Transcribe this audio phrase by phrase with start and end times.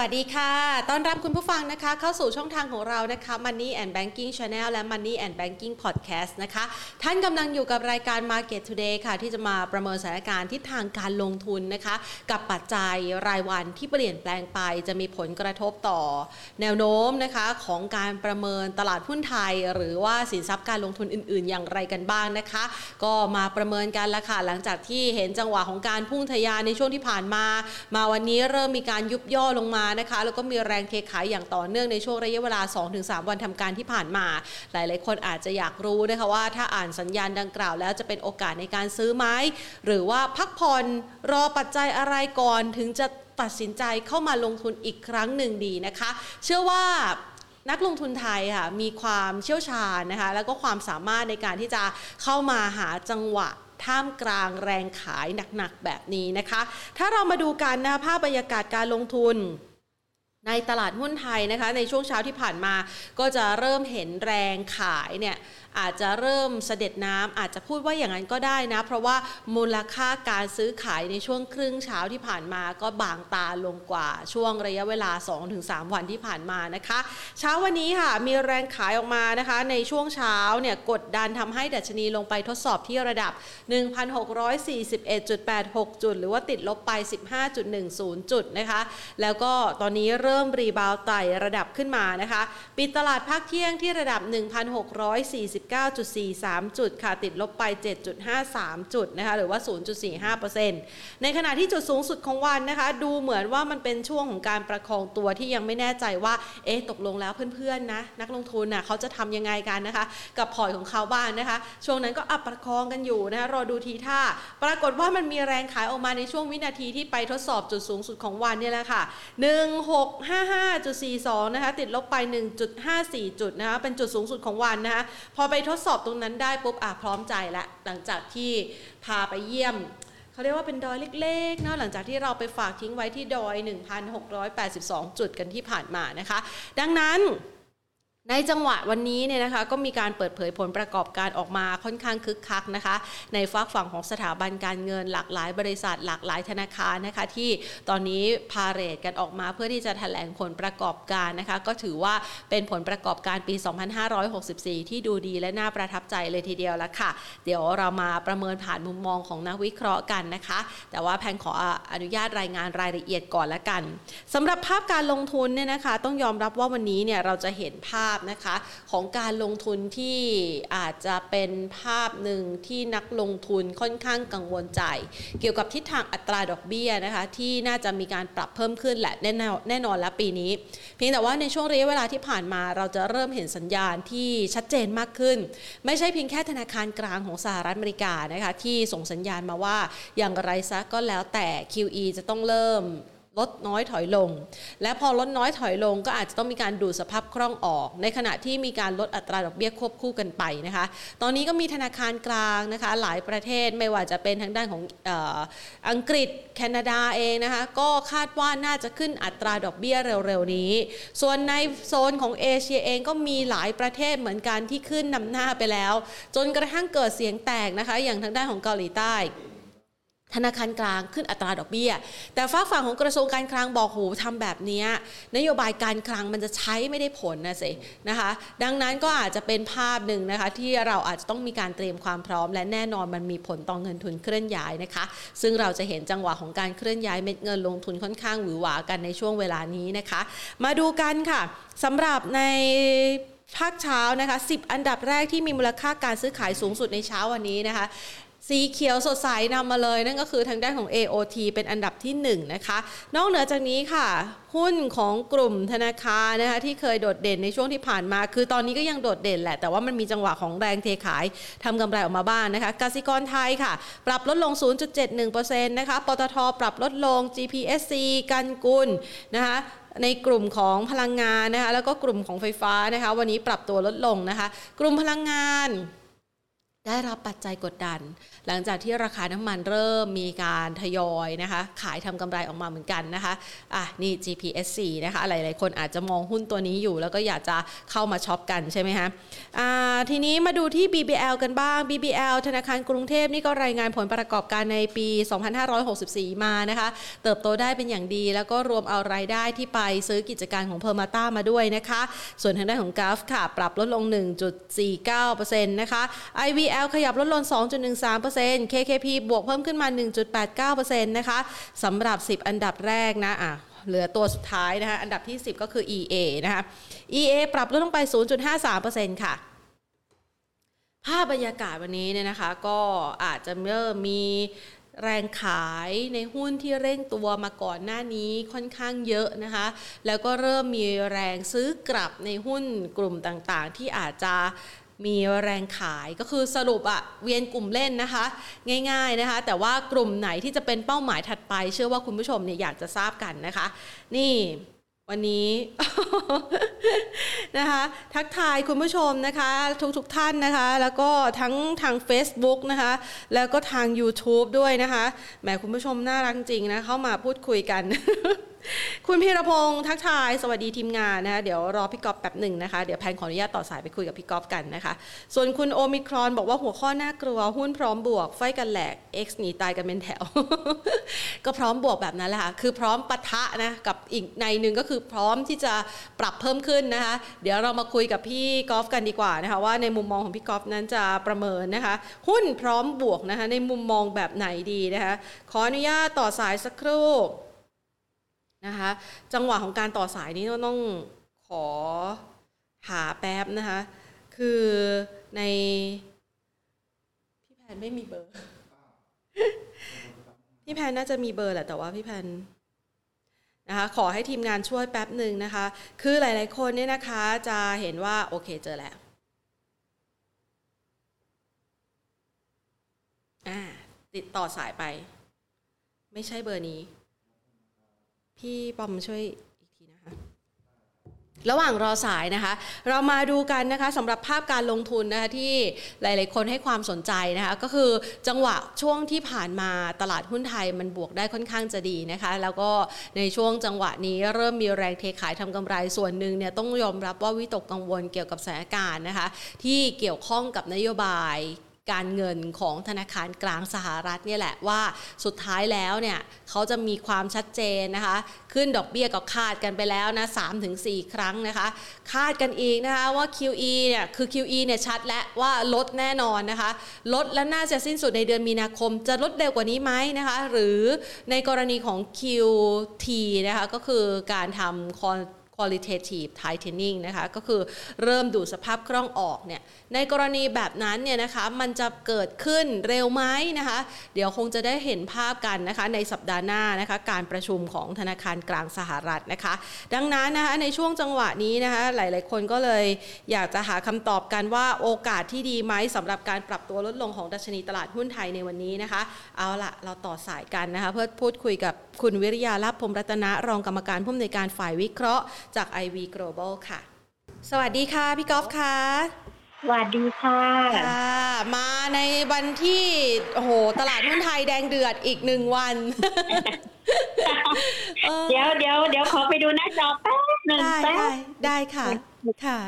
[0.00, 0.52] วัสดีค่ะ
[0.90, 6.64] ต้อนรับคุณผู้ฟังนะคะ เข้าสู่ช่องทางของเรานะคะ Money and Banking Channel และ Money and Banking Podcast นะคะ
[7.02, 11.94] ท่านกำลังอยู่กับรายการ Market Today ค่ะ ที่จะมาประเมินสถานการณ์ทิศทางการลงทุนนะคะ
[12.30, 12.96] กับปัจจัย
[13.28, 16.00] รายวันที่เปลี่ยนแปลงไป จะมีผลกระทบต่อ
[16.60, 22.64] แนวโน้มนะคะของการประเมินตลาดหุ้นไทย หรือว่าสินทรัพย์การลงทุนอื่น ๆ อย่างไรกันบ้างนะคะ
[23.04, 27.44] ก็มาประเมินกันละค่ะหลังจากที่เห็นจังหวะของการพุ่งทะยานในช่วงที่ผ่านมา
[27.94, 32.60] มาวันนี้เริ่มมีการยุบย่อลงมานะคะ แล้วก็มีแรงเทขายอย่างต่อเนื่องในช่วงระยะเวลา
[32.94, 34.26] 2-3 วันทำการที่ผ่านมา
[34.72, 39.26] หลาย ๆ คนอาจจะอยากรู้นะคะว่าถ้าอ่านสัญญาณดังกล่าว แล้วจะเป็นโอกาสในการซื้อไหม
[39.86, 40.84] หรือว่าพักผ่อน
[41.32, 43.06] รอปัจจัยอะไรก่อนถึงจะ
[43.40, 46.10] ตัดสินใจเข้ามาลงทุนอีกครั้งหนึ่งดีนะคะ
[46.44, 46.84] เชื่อว่า
[47.70, 51.82] นักลงทุนไทยค่ะมีความเชี่ยวชาญนะคะแล้วก็ความสามารถในการที่จะ
[52.22, 53.48] เข้ามาหาจังหวะ
[53.84, 55.26] ท่ามกลางแรงขาย
[55.56, 56.60] หนักๆแบบนี้นะคะ
[56.98, 59.36] ถ้าเรามาดูกันนะภาพบรรยากาศการลงทุน
[60.46, 62.74] ในตลาดหุ้นไทยนะคะในช่วงเช้าที่ผ่านมา
[63.18, 65.36] ก็จะเริ่มเห็นแรงขายเนี่ย
[65.78, 69.16] อาจจะเริ่มเสด็จน้ำอาจจะพูดว่าอย่างนั้นก็ได้นะ เพราะว่า
[69.56, 75.10] มูลค่าการซื้อขายในช่วงครึ่งเช้าที่ผ่านมาก็บางตาลงกว่าช่วงระยะเวลา
[75.52, 76.98] 2-3 วันที่ผ่านมานะคะ
[77.38, 83.32] เช้าวันนี้ค่ะมีแรงขายออกมานะคะ ในช่วงเช้าเนี่ยกดดันทำให้ดัชนีลงไปทดสอบที่ระดับ
[83.72, 86.92] 1,641.86 จุด หรือว่าติดลบไป
[87.62, 88.80] 15.10 จุดนะคะ
[89.22, 92.42] แล้วก็ตอนนี้เริ่มรีบาวไต่ระดับขึ้นมานะคะ
[92.78, 97.62] ปิดตลาดภาคเที่ยงที่ระดับ 1,640 19.43 จุดค่ะติดลบไป
[98.28, 99.58] 7.53 จุดนะคะหรือว่า
[100.20, 106.34] 0.45%ในขณะที่จุดสูงสุดของวันนะคะ ดูเหมือนว่ามันเป็นช่วงของการประคองตัวที่ยังไม่แน่ใจว่า
[106.66, 110.04] เอ๊ะตกลงแล้วเพื่อนๆนะนักลงทุนนะ่ะเขาจะทำยังไงกันนะคะ
[110.38, 114.20] กับพอร์ตของเขาบ้านนะคะ ช่วงนั้นก็อับประคองกันอยู่นะคะรอดูทีท่า
[114.62, 119.02] ปรากฏว่ามันมีแรงขายออกมาในช่วงวินาทีที่ไปทดสอบจุดสูงสุดของวันนี่แหละค่ะ
[119.44, 122.16] 1655.42 นะคะติดลบไป
[122.78, 125.02] 1.54 จุดนะคะเป็นจุดสูงสุดของวันนะคะ
[125.36, 128.52] พอไปทดสอบตรงนั้นได้ปุ๊บอะพร้อมใจละหลังจากที่
[129.04, 129.76] พาไปเยี่ยม
[130.32, 133.56] เขาเรียกว่าเป็นดอยเล็กๆเนาะหลังจากที่เราไปฝากทิ้งไว้ที่ดอย
[134.36, 136.38] 1,682 จุดกันที่ผ่านมานะคะ
[136.80, 137.20] ดังนั้น
[138.28, 142.96] ในจังหวะวันนี้เนี่ยนะคะก็มีการเปิดเผยผลประกอบการออกมาค่อนข้างคึกคักนะคะ
[143.34, 147.50] ในฝักฝั่งของสถาบันการเงินหลากหลายบริษัทหลากหลายธนาคารนะคะ ที่
[147.88, 148.22] ตอนนี้
[148.52, 152.14] พาเรตกันออกมาเพื่อที่จะแถลงผลประกอบการนะคะ ก็ถือว่า
[152.50, 153.54] เป็นผลประกอบการปี
[154.22, 157.10] 2564 ที่ดูดีและน่าประทับใจเลยทีเดียวละค่ะ
[157.44, 160.58] เดี๋ยวเรามาประเมินผ่านมุมมองของนักวิเคราะห์กันนะคะ
[160.90, 161.52] แต่ว่าแพงขอ
[161.92, 163.82] อนุญาตรายงานรายละเอียดก่อนละกัน
[164.34, 168.56] สำหรับภาพการลงทุนเนี่ยนะคะ ต้องยอมรับว่าวันนี้เนี่ยเราจะเห็นภาพนะคะ
[168.90, 170.18] ของการลงทุนที่
[170.76, 174.82] อาจจะเป็นภาพหนึ่งที่นักลงทุนค่อนข้างกังวลใจ
[175.40, 180.50] เกี่ยวกับทิศทางอัตราดอกเบี้ยนะคะที่น่าจะมีการปรับเพิ่มขึ้นแหละแน่นอนแน่นอนแล้วปีนี้
[180.96, 185.38] เพียงแต่ว่าในช่วงระยะเวลาที่ผ่านมาเราจะเริ่มเห็นสัญญาณที่ชัดเจนมากขึ้น
[185.86, 189.78] ไม่ใช่เพียงแค่ธนาคารกลางของสหรัฐอเมริกานะคะที่ส่งสัญญาณมาว่า
[190.18, 192.84] อย่างไรซะก็แล้วแต่ QE จะต้องเริ่ม
[193.40, 194.30] ลดน้อยถอยลง
[194.82, 200.84] และพอลดน้อยถอยลง ก็อาจจะต้องมีการดูดสภาพคล่องออก ในขณะที่มีการลดอัตราดอกเบี้ยควบคู่กันไปนะคะ
[201.22, 205.10] ตอนนี้ก็มีธนาคารกลางนะคะหลายประเทศไม่ว่าจะเป็นทางด้านของอ
[205.90, 209.96] อังกฤษแคนาดาเองนะคะก็คาดว่าน่าจะขึ้นอัตราดอกเบี้ย
[210.26, 210.72] เร็วๆนี้
[211.20, 211.54] ส่วนใน
[211.88, 215.94] โซนของเอเชียเองก็มีหลายประเทศเหมือนกันที่ขึ้นนำหน้าไปแล้ว
[216.36, 219.16] จนกระทั่งเกิดเสียงแตกนะคะ อย่างทางด้านของเกาหลีใต้
[220.34, 221.92] ธนาคารกลางขึ้นอัตราดอกเบี้ย
[222.34, 224.84] แต่ฝากฝั่งของกระทรวงการคลังบอกโหทำแบบนี้
[225.36, 227.70] นโยบายการคลังมันจะใช้ไม่ได้ผลนะสิ
[228.08, 228.30] นะคะ
[228.62, 235.04] ดังนั้นก็อาจจะเป็นภาพหนึ่งนะคะ ที่เราอาจจะต้องมีการเตรียมความพร้อม และแน่นอนมันมีผลต่อเงินทุนเคลื่อนย้ายนะคะ
[235.42, 240.20] ซึ่งเราจะเห็นจังหวะของการเคลื่อนย้ายเม็ดเงินลงทุนค่อนข้างหวือหวากันในช่วงเวลานี้นะคะ
[240.64, 241.40] มาดูกันค่ะ
[241.84, 242.40] สำหรับใน
[243.58, 247.86] ภาคเช้านะคะ 10 อันดับแรกที่มีมูลค่าการซื้อขายสูงสุดในเช้าวันนี้นะคะ
[248.50, 252.78] สีเขียวสดใสนำมาเลย นั่นก็คือทางด้านของ AOT เป็นอันดับที่1นะคะ
[253.16, 254.06] นอกเหนือจากนี้ค่ะ
[254.56, 261.24] หุ้นของกลุ่มธนาคารนะคะที่เคยโดดเด่นในช่วงที่ผ่านมา คือตอนนี้ก็ยังโดดเด่นแหละ แต่ว่ามันมีจังหวะของแรงเทขาย
[261.64, 263.72] ทำกำไรออกมาบ้างนนะคะกสิกรไทยค่ะ
[264.06, 264.52] ปรับลดลง
[265.16, 267.92] 0.71%นะคะปตทปรับลดลง GPSC
[268.30, 268.88] กันกุล
[269.34, 269.56] นะคะ
[270.02, 274.46] ในกลุ่มของพลังงานนะคะแล้วก็กลุ่มของไฟฟ้านะคะ วันนี้ปรับตัวลดลงนะคะ
[274.80, 275.70] กลุ่มพลังงาน
[276.88, 278.00] ได้รับปัจจัยกดดัน
[278.46, 283.32] หลังจากที่ราคาน้ำมันเริ่มมีการทยอยนะคะ ขายทำกำไรออกมาเหมือนกันนะคะ
[283.74, 287.56] อะนี่ GPSC นะคะหลายๆคนอาจจะมองหุ้นตัวนี้อยู่ แล้วก็อยากจะ
[287.90, 289.06] เข้ามาช็อปกันใช่ไหมคะ
[289.58, 295.08] อ่าทีนี้มาดูที่ BBL กันบ้าง BBL ธนาคารกรุงเทพนี่ก็รายงานผลประกอบการในปี
[295.76, 296.88] 2564 มานะคะ
[297.22, 302.02] เติบโตได้เป็นอย่างดี แล้วก็รวมเอารายได้ที่ไปซื้อกิจการของเพอร์มาต้ามาด้วยนะคะ
[302.42, 304.02] ส่วนทางด้านของกราฟค่ะ ปรับลดลง
[304.82, 306.02] 1.49%นะคะ
[306.70, 307.42] IVL ขยับลดลง
[308.08, 309.88] 2.13% KKP บวกเพิ่มขึ้นมา
[310.68, 311.38] 1.89%นะคะ
[311.82, 313.52] สำหรับ 10 อันดับแรกนะอะ
[313.86, 316.14] เหลือตัวสุดท้ายนะคะอันดับที่ 10 ก็คือ EA
[316.44, 316.62] นะคะ
[317.20, 317.98] EA ปรับลดลงไป
[318.60, 319.34] 0.53%ค่ะ
[321.06, 322.80] ภาพบรรยากาศวันนี้เนี่ยนะคะ ก็
[323.24, 324.24] อาจจะเริ่มมี
[325.02, 329.66] แรงขายในหุ้นที่เร่งตัวมาก่อนหน้านี้ค่อนข้างเยอะนะคะ
[330.06, 332.64] แล้วก็เริ่มมีแรงซื้อกลับในหุ้น
[332.98, 334.34] กลุ่มต่างๆ ที่อาจจะ
[335.06, 338.24] มีแรงขายก็คือสรุปอะเวียนกลุ่มเล่นนะคะ
[338.90, 343.66] ง่ายๆนะคะ แต่ว่ากลุ่มไหนที่จะเป็นเป้าหมายถัดไป เชื่อว่าคุณผู้ชมเนี่ยอยากจะทราบกันนะคะ
[344.16, 344.34] นี่
[345.10, 345.48] วันนี้
[347.58, 347.82] นะคะ
[348.14, 349.50] ทักทายคุณผู้ชมนะคะ
[349.96, 351.10] ทุกๆทท่านนะคะ แล้วก็
[351.40, 352.92] ทั้งทาง Facebook นะคะ
[353.34, 355.04] แล้วก็ทาง YouTube ด้วยนะคะ
[355.42, 357.82] แหมคุณผู้ชมน่ารักจริงนะ เข้ามาพูดคุยกัน
[359.06, 364.92] คุณพีรพงศ์ทักทาย สวัสดีทีมงานนะคะเดี๋ยวรอพี่ก๊อฟแป๊บหนึ่งนะคะ เดี๋ยวแพนขออนุญาตต่อสายไปคุยกับพี่ก๊อฟกันนะคะ
[365.34, 368.94] ส่วนคุณโอมิครอนบอกว่าหัวข้อน่ากลัว หุ้นพร้อมบวก ไฟกันแหลก
[369.26, 370.22] X หนีตายกันเป็นแถว
[371.44, 375.74] ก็พร้อมบวกแบบนั้นแหละค่ะ คือพร้อมปะทะนะกับอีกในหนึ่งก็คือพร้อมที่จะ
[376.20, 381.94] ปรับเพิ่มขึ้นนะคะ เดี๋ยวเรามาคุยกับพี่กอฟกันดีกว่านะคะว่าในมุมมองของพี่กอฟนั้นจะประเมินนะคะ
[382.28, 385.14] หุ้นพร้อมบวกนะคะในมุมมองแบบไหนดีนะคะ
[385.50, 387.10] ขออนุญาตต่อสายสักครู่
[388.66, 388.90] นะคะ
[389.34, 390.78] จังหวะของการต่อสายนี้ต้อง
[391.48, 391.66] ขอ
[392.88, 393.80] หาแป๊บนะคะ
[394.36, 394.62] คือ
[395.36, 395.42] ใน
[397.46, 398.32] พี่แพนไม่มีเบอร์
[400.64, 402.26] พี่แพนน่าจะมีเบอร์แหละแต่ว่าพี่แพน
[403.68, 405.64] นะคะขอให้ทีมงานช่วยแป๊บหนึ่งนะคะ
[406.02, 408.94] คือหลาย ๆ คนเนี่ยนะคะจะเห็นว่าโอเคเจอแล้ว
[413.48, 413.60] อ่า
[414.14, 414.84] ติดต่อสายไป
[416.12, 416.80] ไม่ใช่เบอร์นี้
[418.40, 419.22] พี่ปอมช่วย
[419.60, 420.12] อีกทีนะคะ
[421.50, 422.52] ระหว่างรอสายนะคะ
[422.88, 425.54] เรามาดูกันนะคะสำหรับภาพการลงทุนนะคะที่
[426.02, 427.90] หลาย ๆ คนให้ความสนใจนะคะก็คือ
[428.28, 429.70] จังหวะช่วงที่ผ่านมา
[430.00, 432.70] ตลาดหุ้นไทยมันบวกได้ค่อนข้างจะดีนะคะ แล้วก็
[433.16, 439.26] ในช่วงจังหวะนี้เริ่มมีแรงเทขายทำกำไรส่วนหนึ่งเนี่ยต้องยอมรับว่าวิตกกังวลเกี่ยวกับสถานการณ์นะคะ
[439.64, 441.38] ที่เกี่ยวข้องกับนโยบาย
[441.92, 444.80] การเงินของธนาคารกลางสหรัฐเนี่ยแหละว่า
[445.24, 446.18] สุดท้ายแล้วเนี่ย
[446.50, 448.16] เขาจะมีความชัดเจนนะคะ
[448.52, 450.26] ขึ้นดอกเบี้ยก็คาดกันไปแล้วนะ
[450.70, 451.66] 3-4ครั้งนะคะ
[452.12, 456.70] คาดกันอีกนะคะว่า QE เนี่ยคือ QE เนี่ยชัดและว่าลดแน่นอนนะคะ
[457.14, 460.80] ลดและน่าจะสิ้นสุดในเดือนมีนาคม จะลดเร็วกว่านี้ไหมนะคะ หรือ
[461.30, 463.06] ในกรณีของ QT
[463.46, 465.02] นะคะก็คือการทำ
[465.60, 467.60] qualitative tightening นะคะก็คือ
[468.02, 469.60] เริ่มดูสภาพคล่องออกเนี่ย
[469.94, 473.22] ในกรณีแบบนั้นเนี่ยนะคะมันจะเกิดขึ้นเร็วไหม
[473.58, 473.78] นะคะ
[474.14, 479.54] เดี๋ยวคงจะได้เห็นภาพกันนะคะในสัปดาห์หน้านะคะการประชุมของธนาคารกลางสหรัฐนะคะ
[479.94, 482.84] ดังนั้นนะคะในช่วงจังหวะนี้นะคะหลายๆคนก็เลย
[483.32, 489.00] อยากจะหาคำตอบกันว่าโอกาสที่ดีไหมสำหรับการปรับตัวลดลงของดัชนีตลาดหุ้นไทยในวันนี้นะคะ
[489.36, 495.24] เอาละเราต่อสายกันนะคะเพื่อพูดคุยกับคุณวิริยาลาภพรมรัตนะรองกรรมการผู้อำนวยการฝ่ายวิเคราะห์
[495.56, 496.80] จาก IV Global ค่ะ
[497.50, 498.76] สวัสดีค่ะ พี่กอล์ฟค่ะ
[499.62, 500.40] สวัสดีค่ะ
[500.86, 501.10] ค่ะ
[501.54, 502.00] มาใน
[502.32, 502.84] วันที่
[503.34, 503.50] โอ้โห
[503.80, 505.76] ตลาดหุ้นไทยแดงเดือดอีกหนึ่งวัน
[508.04, 511.12] เออเดี๋ยวเดี๋ยวเดี๋ยวขอไปดูหน้าจอแป๊บหนึ่งได้แป๊ได้บ
[511.44, 511.86] ได้ค่ะ
[512.46, 512.58] ค่ะ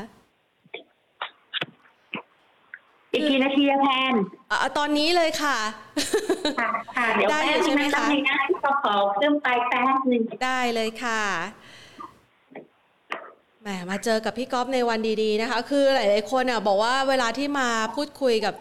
[3.12, 4.14] อีกกี่นาทีอะแพน
[4.50, 5.57] อะตอนนี้เลยค่ะ
[6.61, 11.23] ค่ะค่ะเดี๋ยวได้แป๊บใช่นึงไหมนะคะแป๊บนึงนะก็ขอเครื่องไปแป๊บหนึ่งได้เลยค่ะ
[13.62, 18.54] แหมมาเจอกับพี่ก๊อฟในวันดีๆนะคะ คือหลาย ๆ คนอะบอกว่าเวลาที่มาพูดคุยกับ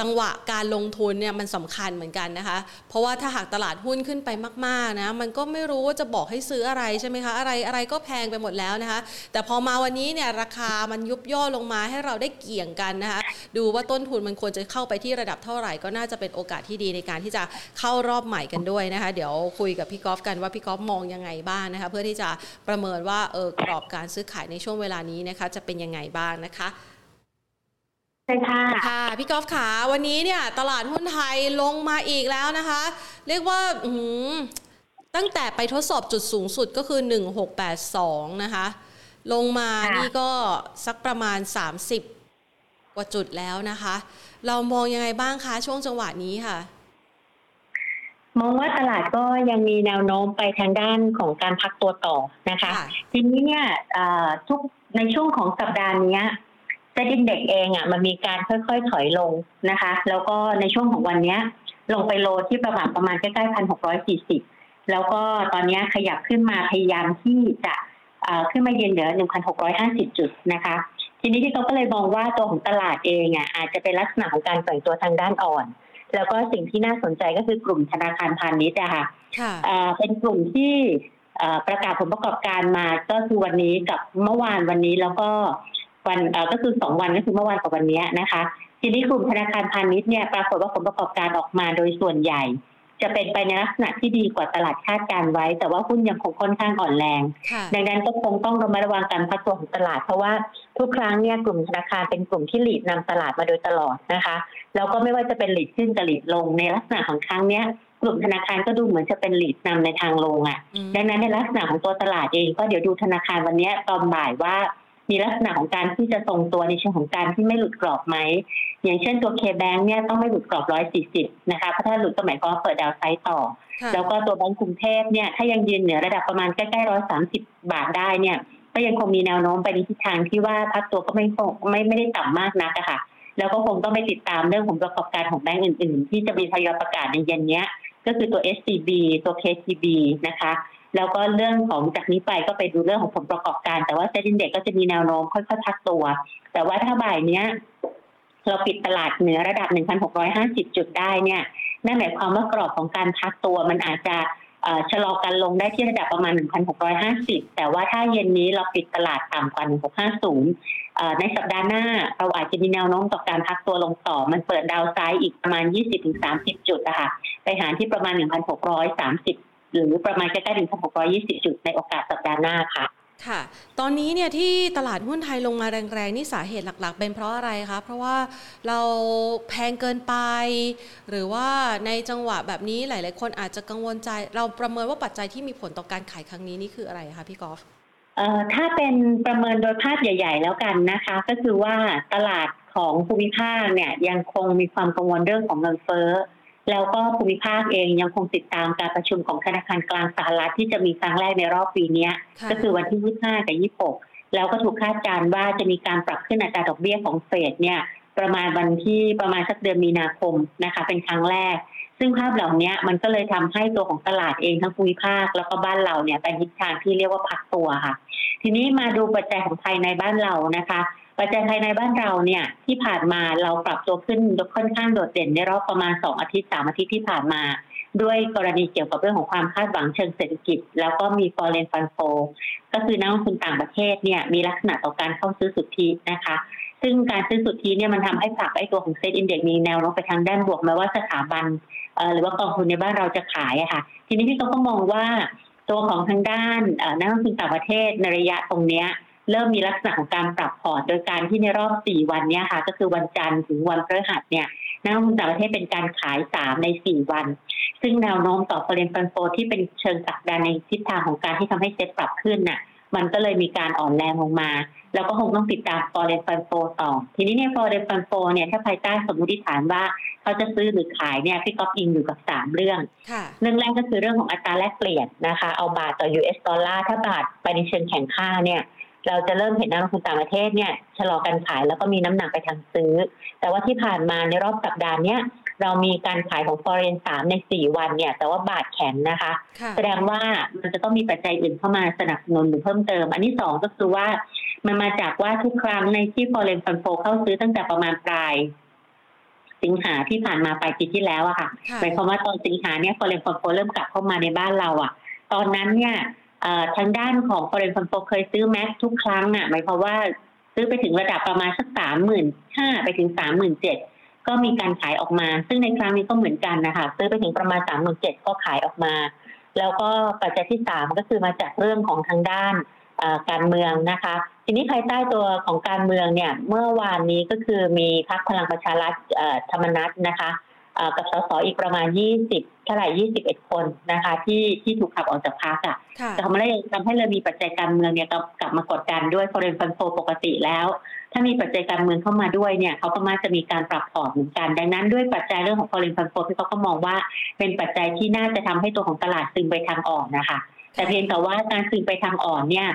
[0.00, 2.58] จังหวะการลงทุนเนี่ยมันสำคัญเหมือนกันนะคะ
[2.88, 4.30] เพราะว่าถ้าหากตลาดหุ้นขึ้นไป
[4.66, 9.00] มากๆนะมันก็ไม่รู้ว่าจะบอกให้ซื้ออะไรใช่ไหมคะอะไรอะไรก็แพงไปหมดแล้วนะคะ
[9.32, 13.20] แต่พอมาวันนี้เนี่ยราคามันยุบย่อลงมาให้เราได้เกี่ยงกันนะคะ
[13.56, 17.42] ดูว่าต้นทุนมันควรจะเข้าไปที่ระดับเท่าไหร่ ก็น่าจะเป็นโอกาสที่ดีในการที่จะ
[17.78, 22.28] เข้ารอบใหม่กันด้วยนะคะ เดี๋ยวคุยกับพี่กอล์ฟกันว่าพี่กอล์ฟมองยังไงบ้างนะคะ เพื่อที่จะ
[22.68, 26.68] ประเมินว่าเออกรอบการซื้อขายในช่วงเวลานี้นะคะจะเป็นยังไงบ้างนะคะ
[28.24, 32.82] ใช่ค่ะค่ะ พี่กอล์ฟขาวันนี้เนี่ย ตลาดหุ้นไทยลงมาอีกแล้วนะคะ
[33.28, 34.28] เรียกว่าอื้อหือ
[35.16, 37.00] ตั้งแต่ไปทดสอบจุดสูงสุดก็คือ
[37.72, 38.66] 1682 นะคะ
[39.32, 40.28] ลงมาค่ะนี่ก็
[40.86, 41.38] สักประมาณ
[42.16, 43.94] 30 กว่าจุดแล้วนะคะ
[44.46, 46.58] เรามองยังไงบ้างคะ ช่วงจังหวะนี้ค่ะ
[48.40, 52.16] มองว่าตลาดก็ยังมีแนวโน้มไปทางด้านของการพักตัวต่อ
[52.50, 54.60] นะคะค่ะทีนี้เนี่ยเอ่อทุก
[54.96, 56.24] ในช่วงของสัปดาห์เนี้ย
[56.92, 59.32] เซ็นดินเด็กเองอะมันมีการค่อยๆถอยลง
[59.70, 61.40] นะคะ แล้วก็ในช่วงของวันเนี้ย
[61.94, 64.42] ลงไปโลที่ประมาณประมาณใกล้ๆพันหกร้อยสี่สิบ
[64.90, 65.22] แล้วก็
[65.52, 67.74] ตอนเนี้ยขยับขึ้นมาพยายามที่จะ
[68.22, 70.74] เอ่อขึ้นมาเย็นเหนือหนึ่งพันหกร้อยห้าสิบจุดนะคะ
[71.20, 75.64] ทีนี้ที่เขาก็เลยมองว่าตัวของตลาดเองอะอาจจะเป็นลักษณะของการแกว่งตัวทางด้านอ่อน
[76.14, 79.04] แล้วก็สิ่งที่น่าสนใจก็คือกลุ่มธนาคารพาณิชย์อะค่ะ
[79.38, 80.72] ค่ะเอ่อเป็นกลุ่มที่
[81.38, 85.30] เอ่อประกาศผลประกอบการมาก็คือวันนี้กับเมื่อวานวันนี้แล้วก็
[86.08, 88.42] วันเอ่อก็คือสองวันก็คือเมื่อวานกับวันนี้นะคะ
[88.80, 92.42] ทีนี้กลุ่มธนาคารพาณิชย์เนี่ยปรากฏว่าผลประกอบการออกมาโดยส่วนใหญ่
[93.02, 100.32] จะเป็นไปในลักษณะที่ดีกว่าตลาดคาดการไว้ แต่ว่าหุ้นยังคงค่อนข้างอ่อนแรงค่ะดังนั้นก็คงต้องระมัดระวังการพักตัวของตลาด เพราะว่า
[100.78, 104.36] ทุกครั้งเนี่ยกลุ่มธนาคารเป็นกลุ่มที่หลีดนำตลาดมาโดยตลอดนะคะ
[104.74, 107.64] แล้วก็ไม่ว่าจะเป็นหลีดขึ้นกับหลีดลงในลักษณะของครั้งเนี้ย
[108.02, 114.56] กลุ่มธนาคารก็ดูเหมือนจะเป็นหลีดนำในทางลงอะอืมดังนั้นในลักษณะของตัวตลาดเองก็เดี๋ยวดูธนาคารวันเนี้ยตอนบ่ายว่า
[115.12, 118.16] มีลักษณะของการที่จะทรงตัวในเชิงของการที่ไม่หลุดกรอบไหม
[118.84, 120.64] อย่างเช่นตัวเคแบงเนี่ยต้องไม่หลุดกรอบ
[121.08, 123.38] 140 นะคะ เพราะถ้าหลุดก็หมายความว่าเปิดดาวไซด์ต่อ
[123.82, 127.38] ค่ะแล้วก็ตัวแบงก์กรุงเทพเนี่ยถ้ายังยืนเหนือระดับประมาณใกล้ๆร้อยสามสิ
[127.72, 128.36] บาทได้เนี่ย
[128.74, 132.98] ก็ยังคงมีแนวโน้มไปในทิศทางที่ว่าพักตัวก็ไม่คงไม่ไม่ได้ต่ำมากนักอะค่ะ
[133.38, 137.66] แล้วก็คงต้องไปติดตามเรื่องของประกอบการของแบงก์อื่น ๆ ที่จะมีทยอยประกาศในเย็นเนี้ย
[138.06, 138.90] ก็คือตัว SCB
[139.24, 139.84] ตัว KCB
[140.26, 140.52] นะคะ
[140.96, 146.02] แล้วก็เรื่องของจากนี้ไปก็ไปดูเรื่องของผลประกอบการ แต่ว่าเซ็นดินเด็กก็จะมีแนวโน้มค่อยๆพักตัว
[146.52, 147.44] แต่ว่าถ้าบ่ายเนี้ย
[148.48, 149.68] เราปิดตลาดเหนือระดับ
[150.22, 151.42] 1,650 จุดได้เนี่ย
[151.86, 154.16] นั่นหมายความว่ากรอบของการพักตัวมันอาจจะ
[154.90, 156.32] ชะลอการลงได้ที่ระดับประมาณ
[156.94, 159.64] 1,650 แต่ว่าถ้าเย็นนี้เราปิดตลาดต่ำกว่า
[160.30, 161.84] 1,650เอ่อในสัปดาห์หน้า
[162.18, 165.64] เราอาจจะมีแนวโน้มต่อการพักตัวลงต่อ มันเปิดดาวไซด์อีกประมาณ
[166.16, 167.08] 20-30 จุดอะคะ
[167.44, 170.58] ไปหาที่ประมาณ 1,630 หรือประมาณใกล้ๆ
[170.98, 172.86] 1,620 จุดในโอกาสสัปดาห์หน้าค่ะ
[173.26, 173.40] ค่ะ
[173.80, 178.16] ตอนนี้เนี่ยที่ตลาดหุ้นไทยลงมาแรงๆ นี่สาเหตุหลักๆ เป็นเพราะอะไรคะ เพราะว่า
[178.68, 178.80] เรา
[179.48, 180.14] แพงเกินไป
[181.10, 181.48] หรือว่า
[181.86, 187.60] ในจังหวะแบบนี้หลาย ๆ คนอาจจะกังวลใจ เราประเมินว่าปัจจัยที่มีผลต่อการขายครั้งนี้นี่คืออะไรคะพี่กอล์ฟ
[188.16, 188.94] เอ่อถ้าเป็น
[189.26, 191.74] ประเมินโดยภาพใหญ่ ๆ แล้วกันนะคะ ก็คือว่า
[192.14, 196.08] ตลาดของภูมิภาคเนี่ยยังคงมีความกังวลเรื่องของเงินเฟ้อ
[196.70, 203.56] แล้วก็ภูมิภาคเองยังคงติดตามการประชุมของธนาคารกลางสหรัฐที่จะมีครั้งแรกในรอบปีเนี้ยค่ะก็คือวันที่ 25 กับ
[203.96, 207.80] 26 แล้วก็ถูกคาดการณ์ว่าจะมีการปรับขึ้นอัตราดอกเบี้ยของเฟดเนี่ย
[208.18, 211.56] ประมาณวันที่ประมาณสักเดือนมีนาคมนะคะเป็นครั้งแรก
[211.98, 217.94] ซึ่งภาพเหล่านี้มันก็เลยทำให้ตัวของตลาดเองทั้งภูมิภาค แล้วก็บ้านเราเนี่ยเป็นทิศทางที่เรียกว่าพักตัวค่ะ
[218.42, 220.80] ทีนี้มาดูปัจจัยของภายในบ้านเรานะคะ
[221.18, 224.20] ปัจจัยภายในบ้านเราเนี่ยที่ผ่านมาเราปรับตัวขึ้น
[224.54, 227.42] ค่อนข้างโดดเด่นในรอบประมาณ2องอาทิตย์3อาทิตย์ที่ผ่านมา
[228.02, 232.18] ด้วยกรณีเกี่ยวกับเรื่องของความคาดหวังเชิงเศรษฐกิจ แล้วก็มี foreign fund flow
[232.72, 236.36] ก็คือนักลงทุนต่างประเทศเนี่ยมีลักษณะต่อการเข้าซื้อสุทธินะคะ
[236.82, 241.44] ซึ่งการซื้อสุทธิเนี่ยมันทำให้ผลักไอ้ตัวของเซ็ตอินเด็กมีแนวโน้มไปทางด้านบวกแม้ว่าสถาบัน
[241.96, 245.04] เอ่อหรือว่ากองทุนในบ้านเราจะขายอะค่ะ ทีนี้พี่ก็ก็มองว่า
[245.70, 246.60] ตัวของทางด้าน
[246.98, 248.86] นักลงทุนต่างประเทศในระยะตรงเนี้ย
[249.30, 254.46] เริ่มมีลักษณะของการปรับพอร์ตโดยการที่ในรอบ 4 วันเนี้ยค่ะ ก็คือวันจันทร์ถึงวันพฤหัสเนี่ย
[254.84, 257.26] นักลงทุนต่างประเทศเป็นการขาย 3 ใน 4 วัน
[257.82, 262.60] ซึ่งแนวโน้มต่อ foreign fund flow ที่เป็นเชิงผลักดันในทิศทางของการที่ทำให้เซ็ตปรับขึ้นน่ะ
[262.96, 264.50] มันก็เลยมีการอ่อนแรงลงมา
[264.94, 269.82] แล้วก็คงต้องติดตาม foreign fund flow ต่อ ทีนี้เนี่ย foreign fund flow เนี่ยถ้าภายใต้สมมติฐานว่า
[270.22, 278.62] เขาจะซื้อหรือขายเนี่ยพี่ก๊อฟอิงอยู่กับ 3 เรื่องค่ะเรื่องแรกก็คือเรื่องของอัตราแลกเปลี่ยนนะคะ เอาบาทต่อ US ดอลลาร์ถ้าบาทไปในเชิงแข่งค่าเนี่ย
[279.08, 282.94] เราจะเริ่มเห็นนักลงทุนต่างประเทศเนี่ยชะลอการขายแล้วก็มีน้ำหนักไปทางซื้อ
[283.40, 285.20] แต่ว่าที่ผ่านมาในรอบสัปดาห์เนี้ย
[285.62, 290.20] เรามีการขายของ foreign 3ใน4วันเนี่ย แต่ว่าบาทแข็งนะคะค่ะแสดงว่า
[290.60, 294.06] มันจะต้องมีปัจจัยอื่นเข้ามาสนับสนุนหรือเพิ่มเติม อันที่สองก็คือว่า
[294.66, 298.34] มันมาจากว่าทุกครั้งในที่ foreign fund flow เข้าซื้อตั้งแต่ประมาณปลาย
[299.62, 304.92] สิงหาที่ผ่านมาปลายปีที่แล้วอะค่ะค่ะหมายความว่าตอนสิงหาเนี่ย foreign fund flow เริ่มกลับเข้ามาในบ้านเราอะ
[305.32, 306.21] ตอนนั้นเนี่ยเอ่อ
[306.76, 309.96] ทางด้านของ foreign fund flow เคยซื้อแม็กทุกครั้งอะหมายความว่า
[310.54, 313.76] ซื้อไปถึงระดับประมาณสักสามหมื่นห้าไปถึงสามหมื่นเจ็ด
[314.26, 318.94] ก็มีการขายออกมา ซึ่งในครั้งนี้ก็เหมือนกันนะคะซื้อไปถึงประมาณสามหมื่นเจ็ดก็ขายออกมา
[319.58, 319.88] แล้วก็
[320.22, 322.54] ปัจจัยที่สามก็คือมาจากเรื่องของทางด้าน
[323.30, 328.94] การเมืองนะคะ ทีนี้ภายใต้ตัวของการเมืองเนี่ย เมื่อวานนี้ก็คือมีพรรคพลังประชารัฐ
[329.50, 330.30] ธรรมนัฐนะคะ
[330.96, 331.86] กับสสอีกประมาณ
[332.26, 340.66] 20เท่าไหร่21 คนนะคะ ที่ที่ถูกขับออกจากพรรคอะค่ะแต่ทำให้ทำให้เลยมีปัจจัยการเมืองเนี่ยกลับกลับมากดดันด้วย foreign fund flow ปกติแล้ว
[341.12, 346.96] ถ้ามีปัจจัยการเมืองเข้ามาด้วยเนี่ยเขาก็มักจะมีการปรับพอร์ตเหมือนกัน ดังนั้นด้วยปัจจัยเรื่องของ foreign fund flow ที่เขาก็มองว่า
[347.38, 350.38] เป็นปัจจัยที่น่าจะทำให้ตัวของตลาดซึมไปทางอ่อนนะคะ
[350.74, 352.68] แต่เพียงแต่ว่าการซึมไปทางอ่อนเนี่ย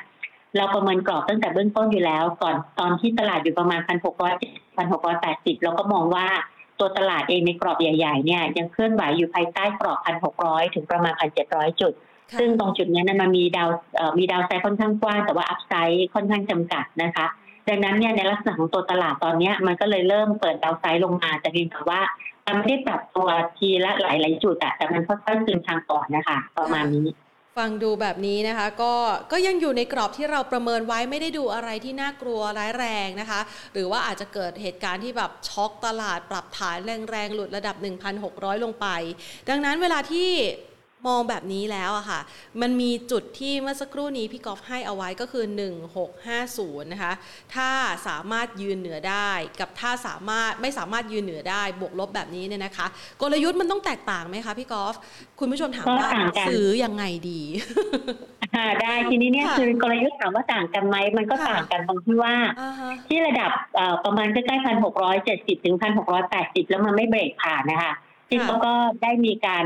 [0.58, 4.34] เราประเมินกรอบตั้งแต่เบื้องต้นอยู่แล้ว ก่อนตอนที่ตลาดอยู่ประมาณพันหกร้อย
[4.78, 6.28] พันหกร้อยแปดสิบเราก็มองว่า
[6.80, 11.94] ตัวตลาดเองในกรอบใหญ่ๆเนี่ยยังเคลื่อนไหวอยู่ภายใต้กรอบพันหกร้อยถึงประมาณพันเจ็ดร้อยจุด
[12.40, 13.70] ซึ่งตรงจุดนี้นั้นมันมีดาว
[14.18, 17.26] มีดาวไซด์ค่อนข้างกว้างแต่ว่าอัพไซด์ค่อนข้างจำกัดนะคะ
[17.68, 22.02] ดังนั้นเนี่ยในลักษณะของตัวตลาดตอนนี้มันก็เลยเริ่มเปิดดาวไซด์ลงมาแต่เพียงแต่ว่า
[22.46, 27.08] มันไม่ได้ปรับตัวทีละหลายๆจุดแต่มันค่อยๆซึมทางก่อนนะคะ ประมาณนี้
[27.58, 28.94] ฟังดูแบบนี้นะคะก็
[29.32, 33.40] ก็ยังอยู่ในกรอบที่เราประเมินไว้ไม่ได้ดูอะไรที่น่ากลัวร้ายแรงนะคะ
[33.74, 37.76] หรือว่าอาจจะเกิดเหตุการณ์ที่แบบช็อกตลาดปรับฐานแรงๆหลุดระดับ
[38.20, 38.88] 1,600 ลงไป
[39.50, 40.30] ดังนั้นเวลาที่
[41.06, 42.20] มองแบบนี้แล้วอะค่ะ
[42.62, 45.46] มันมีจุดที่เมื่อสักครู่นี้พี่กอฟให้เอาไว้ก็คือ
[46.18, 47.14] 1650 นะคะ
[47.56, 47.70] ถ้า
[48.08, 52.88] สามารถยืนเหนือได้กับถ้าสามารถไม่สามารถยืนเหนือได้บวกลบแบบนี้เนี่ยนะคะ
[53.22, 54.96] กลยุทธ์มันต้องแตกต่างไหมคะพี่กอฟ
[55.40, 56.10] คุณผู้ชมถามว่า
[56.48, 57.42] ซื้อยังไงดี
[58.82, 62.34] ได้ทีนี้เนี่ยคือกลยุทธ์ถามว่าต่างกันไหมมันก็ต่างกันตรงที่ว่า
[63.08, 63.52] ที่ระดับ
[64.06, 67.94] ประมาณใกล้ๆพันหกร้อยเจ็ดสิบถึงพันหกร้อยแปดสิบแล้วมันไม่เบรกผ่านนะคะ
[68.30, 68.74] ที่เขาก็
[69.04, 69.66] ได้มีการ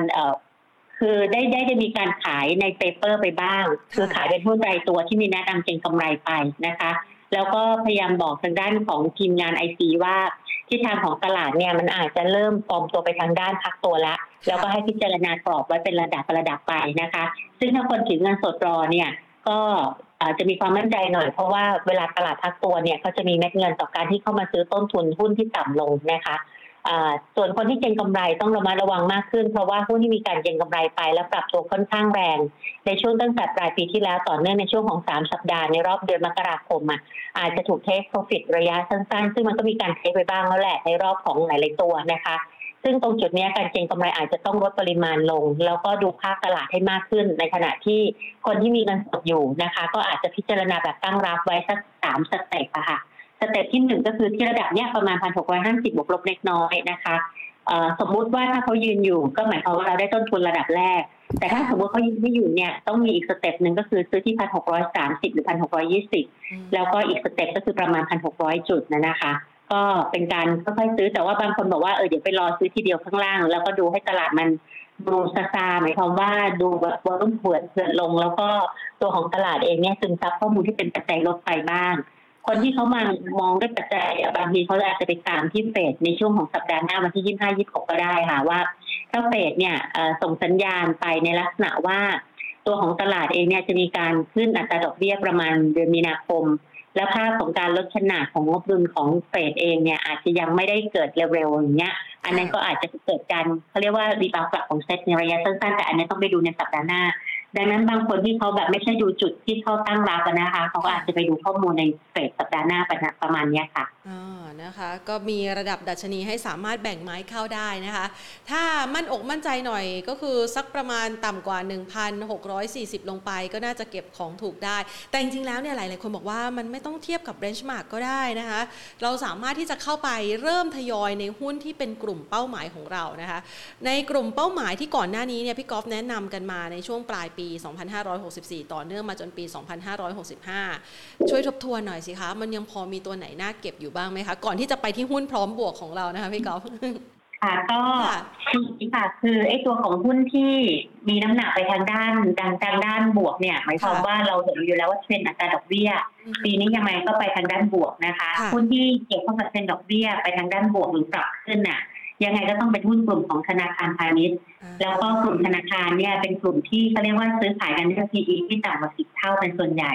[1.03, 3.65] คือได้ได้ได้มีการขายในเปเปอร์ไปบ้าง
[3.95, 6.29] คือขายเป็นหุ้นรายตัวที่มีแนะนำเก็งกำไรไป
[6.67, 6.91] นะคะ
[7.33, 10.15] แล้วก็พยายามบอกทางด้านของทีมงานไอซีว่า
[10.69, 14.15] ทิศทางของตลาดเนี่ยมันอาจจะเริ่มฟอร์มตัวไปทางด้านพักตัวละ
[14.47, 17.23] แล้วก็ให้พิจารณากรอบไว้เป็นระดับระดับไปนะคะ
[17.59, 19.09] ซึ่งถ้าคนถือเงินสดรอเนี่ย
[19.49, 19.59] ก็
[20.21, 26.35] อาจจะมีความมั่นใจหน่อยเพราะว่าเวลาตลาดพักตัวเนี่ยก็จะมีเม็ดเงินต่อการที่เข้ามาซื้อต้นทุนหุ้นที่ต่ำลงนะคะ
[27.35, 32.37] ส่วนคนที่เก็งกำไรต้องระมัดระวังมากขึ้น เพราะว่าหุ้นที่มีการเก็งกำไรไปแล้วปรับตัวค่อนข้างแรง
[32.85, 36.99] ในช่วงตั้งแต่ปลายปีที่แล้วต่อเนื่องในช่วงของ 3 สัปดาห์ในรอบเดือนมกราคมอะ
[37.39, 42.37] อาจจะถูกเทคโปรฟิตระยะสั้นๆ ซึ่งมันก็มีการเทคไปบ้างแล้วแหละในรอบของหลายๆตัวนะคะ
[42.83, 47.99] ซึ่งตรงจุดนี้การเก็งกำไรอาจจะต้องลดปริมาณลง แล้วก็ดูภาพตลาดให้มากขึ้น ในขณะที่
[48.45, 52.99] คนที่มีเงินสดอยู่นะคะ ก็อาจจะพิจารณาแบบตั้งรับไว้สักสาม step อะค่ะ
[53.41, 57.15] step ที่หนึ่งก็คือที่ระดับเนี้ยประมาณพันหกร้อยห้าสิบบวกลบเล็กน้อยนะคะ
[57.99, 61.01] สมมุติว่าถ้าเขายืนอยู่ก็หมายความว่าเราได้ต้นทุนระดับแรก
[61.39, 66.25] แต่ถ้าสมมติเขายืนไม่อยู่เนี่ยต้องมีอีก step หนึ่งก็คือซื้อที่พันหกร้อยสามสิบหรือพันหกร้อยี่สิบ
[66.73, 69.31] แล้วก็อีก step ก็คือประมาณพันหกร้อยจุดนะนะคะ
[69.71, 74.49] ก็เป็นการค่อยๆซื้อแต่ว่าบางคนบอกว่าเออเดี๋ยวไปรอซื้อทีเดียวข้างล่าง แล้วก็ดูให้ตลาดมัน
[75.07, 78.47] ดูซาซาหมายความว่าดูแบบวอลุ่มเผื่อเผื่อลง แล้วก็
[79.01, 81.93] ตัวของตลาดเองเนี่ยซึมซับข้อมูลที่เป็นปัจจัยลดไปบ้าง
[82.47, 83.01] คนที่เขามา
[83.39, 88.59] มองด้วยปัจจัยบางทีเขาอาจจะไปตามที่เฟดในช่วงของสัปดาห์หน้าวันที่ยี่ห้ายี่หกก็ได้ค่ะว่า
[89.11, 89.77] ถ้าเฟดเนี่ย
[90.21, 91.99] ส่งสัญญาณไปในลักษณะว่า
[92.65, 96.43] ตัวของตลาดเองเนี่ยจะมีการขึ้นอัตราดอกเบี้ยประมาณเดือนมีนาคม
[96.95, 107.01] และภาพของการลดขนาดของงบดุลของเฟดเองเนี่ยอาจจะยังไม่ได้เกิดเร็วๆอย่างเงี้ย อันนั้นก็อาจจะเกิดการเขาเรียกว่ารีบาวกลับของเซตในระยะสั้นๆแต่อันนี้ต้องไปดูในสัปดาห์หน้า
[107.57, 112.79] ดังนั้นบางคนที่เขาแบบไม่ใช่ดูจุดที่เขาตั้งรับนะคะเขาก็อาจจะไปดูข้อมูลในเฟสสัปดาห์หน้า
[113.21, 114.19] ประมาณนี้ค่ะอ๋อ
[114.63, 118.05] นะคะ ก็มีระดับดัชนีให้สามารถแบ่งไม้เข้าได้นะคะ
[118.49, 121.59] ถ้ามั่นอกมั่นใจหน่อยก็คือสักประมาณต่ำกว่า
[122.33, 124.77] 1,640 ลงไปก็น่าจะเก็บของถูกได้
[125.09, 128.61] แต่จริงๆแล้วเนี่ยหลายๆคนบอกว่ามันไม่ต้องเทียบกับเบนช์มาร์กก็ได้นะคะ
[129.01, 130.09] เราสามารถที่จะเข้าไป
[130.41, 133.39] เริ่มทยอยในหุ้นที่เป็นกลุ่มเป้าหมายของเรานะคะ
[133.85, 137.40] ในกลุ่มเป้าหมายที่ก่อนหน้านี้เนี่ยพี่กอล์ฟแนะนำกันมาในช่วงปลายปี
[138.05, 139.43] 2564 ต่อเนื่องมาจนปี
[140.57, 146.63] 2565 ช่วยทบทวนหน่อยสิคะ มันยังพอมีตัวไหนน่าเก็บอยู่บ้างไหมคะ ก่อนที่จะไปที่หุ้นพร้อมบวกของเรานะคะพี่กอล์ฟ
[147.45, 150.53] ค่ะก็ค่ะคือไอ้ตัวของหุ้นที่
[151.09, 155.89] มีน้ำหนักไปทางด้านทางทางด้านบวกเนี่ยหมายความว่าเราเห็นอยู่แล้วว่าเทรนด์อัตราดอกเบี้ย
[156.43, 161.81] ปีนี้ยังไงก็ไปทางด้านบวกนะคะหุ้นที่เกี่ยวข้องกับเทรนด์ดอกเบี้ยไปทางด้านบวกหรือปรับขึ้นน่ะ
[162.23, 164.37] ยังไงก็ต้องเป็นหุ้นกลุ่มของธนาคารพาณิชย์
[164.81, 169.91] แล้วก็กลุ่มธนาคารเนี่ยเป็นกลุ่มที่เขาเรียกว่าซื้อขายกันด้วย PE ที่ต่ำกว่าสิบเท่าเป็นส่วนใหญ่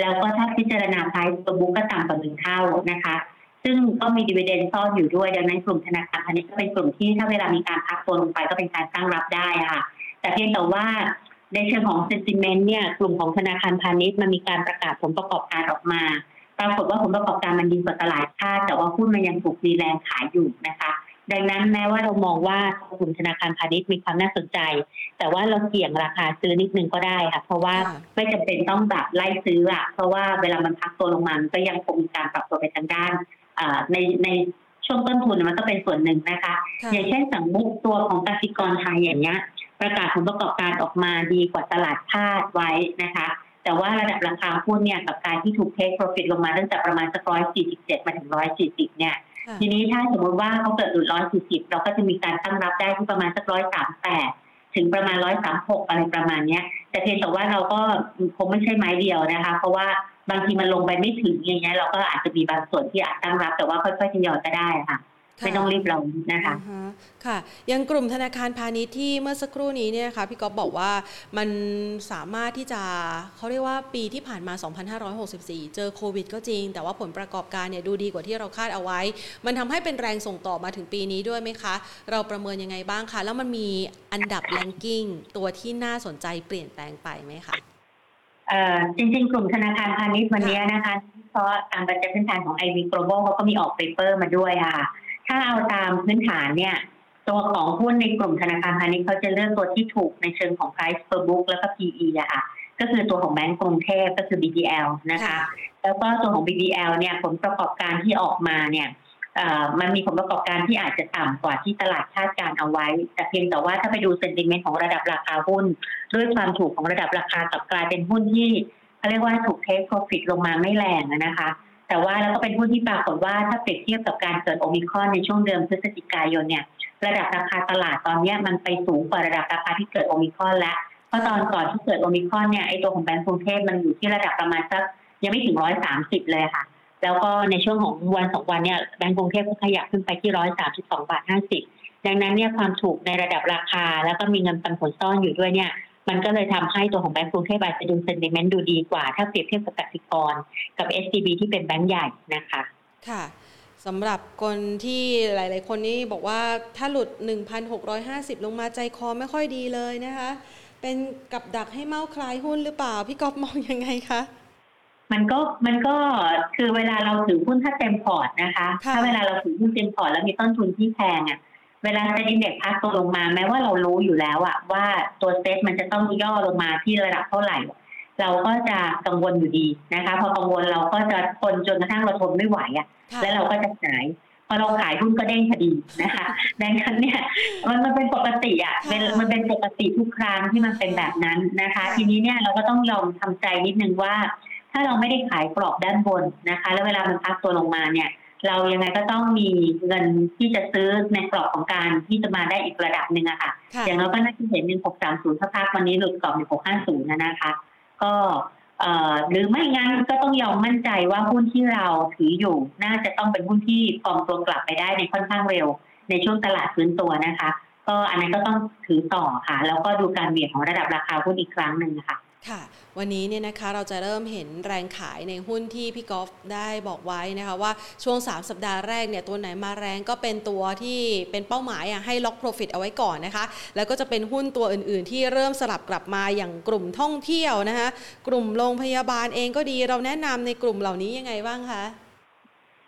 [0.00, 2.58] แล้วก็ถ้าพิจารณา price to book ก็ต่ำกว่าหนึ่งเท่า
[2.90, 3.16] นะคะ
[3.64, 9.80] ซึ่งก็มีดีเวเดนซ่อนอยู่ด้วย ดังนั้นกลุ่มธนาคารพาณิชย์ก็เป็นกลุ่มที่ถ้าเวลามีการพักตัวลงไปก็เป็นการตั้งรับได้ค่ะ
[10.20, 10.86] แต่เพียงแต่ว่า
[11.54, 16.02] ในเชิงของเซนติเมนต์เนี่ยกลุ่มของธนาคารพาณิชย์มันมีการประกาศผลประกอบการออกมา
[16.58, 20.90] ปรากฏว่าผลประกอบการมันดีกว่าตลาดคาดแต่ว่าหุ้นมันยังถูกรีแรงขายอยู่นะคะ
[21.32, 22.58] ดังนั้นแม้ว่าเรามองว่า
[22.98, 24.58] กลุ่มธนาคารพาณิชย์มีความน่าสนใจ
[25.18, 27.74] แต่ว่าเราเสี่ยงราคาซื้อนิดนึงก็ได้ค่ะ เพราะว่า
[28.14, 33.12] ไม่จำเป็นต้องแบบไล่ซื้ออะเพราะว่าเวลามันพักตัวลงมาก็ยังคงมีการปรับตัวไปทางด้าน
[33.92, 34.28] ในใน
[34.86, 36.54] ช่วงต้นทุนมันก็เป็นส่วนหนึ่งนะคะ
[36.92, 39.38] อย่างเช่นสังมุตัวของกสิกรไทยอย่างเงี้ย
[39.80, 42.70] ประกาศผลประกอบการออกมาดีกว่าตลาดคาดไว้
[43.02, 43.28] นะคะ
[43.64, 49.20] แต่ว่าระดับราคาหุ้นเนี่ยกับการที่ถูกเทคโปรฟิตลงมาตั้งแต่ประมาณสักร้อยสี่สิบเจ็ดมาถึงร้อยสี่สิบเนี่ยค่ะ
[49.60, 54.30] ทีนี้ถ้าสมมติว่าเขาเกิดหลุดร้อยสี่สิบเราก็จะมีการตั้งรับได้ที่ประมาณสักร้อยสามแปด
[54.74, 57.80] ถึงประมาณร้อยสามหกอะไรประมาณเนี้ย แต่เพียงแต่ว่าเราก็
[58.36, 59.86] คงไม่ใช่ไม้เดียวนะคะ เพราะว่า
[60.30, 64.98] บางทีมันลงไปไม่ถึงอย่างเงี้ยเราก็อาจจะมีบางส่วนที่อาจตั้งรับแต่ว่าค่อยๆทยอยก็ได้ค่ะ
[65.44, 66.82] ไม่ต้องรีบร้อนนะคะอ่าฮะ
[67.26, 67.36] ค่ะ
[67.68, 70.90] อยังกลุ่มธนาคารพาณิชย์ที่เมื่อสักครู่นี้เนี่ยนะคะพี่ก๊อฟบอกว่า
[71.36, 71.48] มัน
[72.12, 72.82] สามารถที่จะ
[73.36, 74.54] เขาเรียกว่าปีที่ผ่านมา
[75.14, 79.00] 2564 เจอโควิดก็จริง แต่ว่าผลประกอบการเนี่ยดูดีกว่าที่เราคาดเอาไว้
[79.46, 81.74] มันทำให้เป็นแรงส่งต่อมาถึงปีนี้ด้วยไหมคะ
[82.10, 83.68] เราประเมินยังไงบ้างคะ แล้วมันมี
[84.12, 85.04] อันดับ ranking
[85.36, 87.56] ตัวที่น่าสนใจเปลี่ยนแปลงไปไหมคะ
[88.48, 90.94] เอ่อจริงๆ กลุ่มธนาคารพาณิชย์วันนี้นะคะ
[91.30, 94.86] เพราะตามปัจจัยพื้นฐานของ IV Global เขาก็มีออก paper มาด้วยอะค่ะ
[95.26, 96.76] ถ้าเอาตามพื้นฐานเนี่ย
[97.28, 102.42] ตัวของหุ้นในกลุ่มธนาคารพาณิชย์เขาจะเลือกตัวที่ถูกในเชิงของ price per book แล้วก็ PE อะค่ะ
[102.80, 105.38] ก็คือตัวของแบงก์กรุงเทพก็คือ BBL นะคะค่ะ
[105.82, 108.88] แล้วก็ตัวของ BBL เนี่ยผลประกอบการที่ออกมาเนี่ย
[109.36, 115.64] เอ่อมันมีผลประกอบการที่อาจจะต่ำกว่าที่ตลาดคาดการเอาไว้ แต่เพียงแต่ว่าถ้าไปดู sentiment ของระดับราคาหุ้น
[116.14, 118.48] ด้วยความถูกของระดับราคากลับกลายเป็นหุ้นที่
[118.98, 121.48] เขาเรียกว่าถูก take profit ลงมาไม่แรงอะนะคะ
[121.92, 126.64] แต่ว่าแล้วก็เป็นหุ้นที่ปรากฏว่าถ้าเปรียบเทียบกับการเกิดโอมิครอนในช่วงเดือนพฤศจิกายนเนี่ย
[127.04, 130.76] ระดับราคาตลาดตอนนี้มันไปสูงกว่าระดับราคาที่เกิดโอมิครอนแล้ว
[131.08, 134.82] เพราะตอนก่อนที่เกิดโอมิครอนเนี่ยไอตัวของแบงก์กรุงเทพมันอยู่ที่ระดับประมาณสัก
[135.22, 136.62] ยังไม่ถึงร้อยสามสิบเลยค่ะ
[137.02, 141.62] แล้วก็ในช่วงของวันสองวันเนี่ยแบงก์กรุงเทพก็ขยับขึ้นไปที่ร้อยสามสิบสองบาทห้าสิบ
[142.06, 145.70] ดังนั้นเนี่ยความถูกในระดับราคา แล้วก็มีเงินปันผลซ่อนอยู่ด้วยเนี่ย
[146.08, 150.34] มันก็เลยทำให้ตัวของแบงก์กรุงเทพอาจจะดูเซนติเมนต์ดูดีกว่า ถ้าเปรียบเทียบกับกสิกร
[150.78, 152.62] กับ SCB ที่เป็นแบงก์ใหญ่นะคะ
[153.08, 153.22] ค่ะ
[153.86, 155.02] สำหรับคนที่
[155.34, 156.40] หลาย ๆ คนนี่บอกว่า
[156.76, 157.08] ถ้าหลุด
[157.76, 160.30] 1,650 ลงมาใจคอไม่ค่อยดีเลยนะคะ
[160.80, 160.96] เป็น
[161.32, 164.20] กับดักให้เราคายหุ้นหรือเปล่า พี่กอล์ฟมองยังไงคะ
[165.12, 165.96] มันก็มันก็
[166.56, 171.38] คือเวลาเราถือหุ้นถ้าเต็มพอร์ตนะคะค่ะถ้าเวลาเราถือหุ้นเต็มพอร์ตแล้วมีต้นทุนที่แพงอะ่ะ
[171.84, 174.84] เวลา SET Index พักตัวลงมา แม้ว่าเรารู้อยู่แล้วอะว่า
[175.20, 177.58] ตัวเซ็ตมันจะต้องย่อลงมาที่ระดับเท่าไหร่
[178.20, 184.04] เราก็จะกังวลอยู่ดีนะคะ พอกังวลเราก็จะทนจนกระทั่งเราทนไม่ไหวอะค่ะแล้วเราก็จะขาย
[184.48, 185.70] พอเราขายหุ้นก็เด้งพอดี
[186.02, 186.24] นะคะ
[186.60, 187.18] ดังนั้นเนี่ย
[187.68, 194.14] มันมันเป็นปกติอะเป็นค่ะมันเป็นปกติทุกครั้งที่มันเป็นแบบนั้นนะคะค่ะทีนี้เนี่ยเราก็ต้องยอมทำใจนิดนึงว่า
[194.72, 198.08] ถ้าเราไม่ได้ขายกรอบด้านบนนะคะ แล้วเวลามันพักตัวลงมาเนี่ย
[198.46, 199.48] เรายังไงก็ต้องมี
[199.86, 200.04] เงิน
[200.36, 207.50] ที่จะซื้อในกรอบของการที่จะมาได้อีกระดับหนึ่งอะค่ะค่ะ อย่างเราก็น่าจะเห็นหนึ่งหกสามศูนย์สักพักวันนี้หลุดกรอบหนึ่งหกห้าศูนย์นะคะ
[208.02, 208.12] ก็
[208.80, 215.66] เอ่อหรือไม่งั้นก็ต้องยอมมั่นใจว่าหุ้นที่เราถืออยู่ น่าจะต้องเป็นหุ้นที่ฟอร์มตัวกลับไปได้ในค่อนข้างเร็ว
[216.10, 217.50] ในช่วงตลาดฟื้นตัวนะคะ
[217.88, 222.16] ก็อันนั้นก็ต้องถือต่อค่ะ แล้วก็ดูการเบี่ยงของระดับราคาหุ้นอีกครั้งหนึ่งนะคะ
[222.50, 222.62] ค่ะ
[222.98, 227.72] วันนี้เนี่ยนะคะเราจะเริ่มเห็นแรงขายในหุ้นที่พี่กอล์ฟได้บอกไว้นะคะว่า
[228.04, 231.00] ช่วง 3 สัปดาห์แรกเนี่ยตัวไหนมาแรงก็เป็นตัวที่
[231.30, 233.44] เป็นเป้าหมายอะให้ล็อก Profit เอาไว้ก่อนนะคะ
[233.76, 237.88] แล้วก็จะเป็นหุ้นตัวอื่นๆ ที่เริ่มสลับกลับมาอย่างกลุ่มท่องเที่ยวนะคะ
[238.28, 241.84] กลุ่มโรงพยาบาลเองก็ดีเราแนะนำในกลุ่มเหล่านี้ยังไงบ้างคะ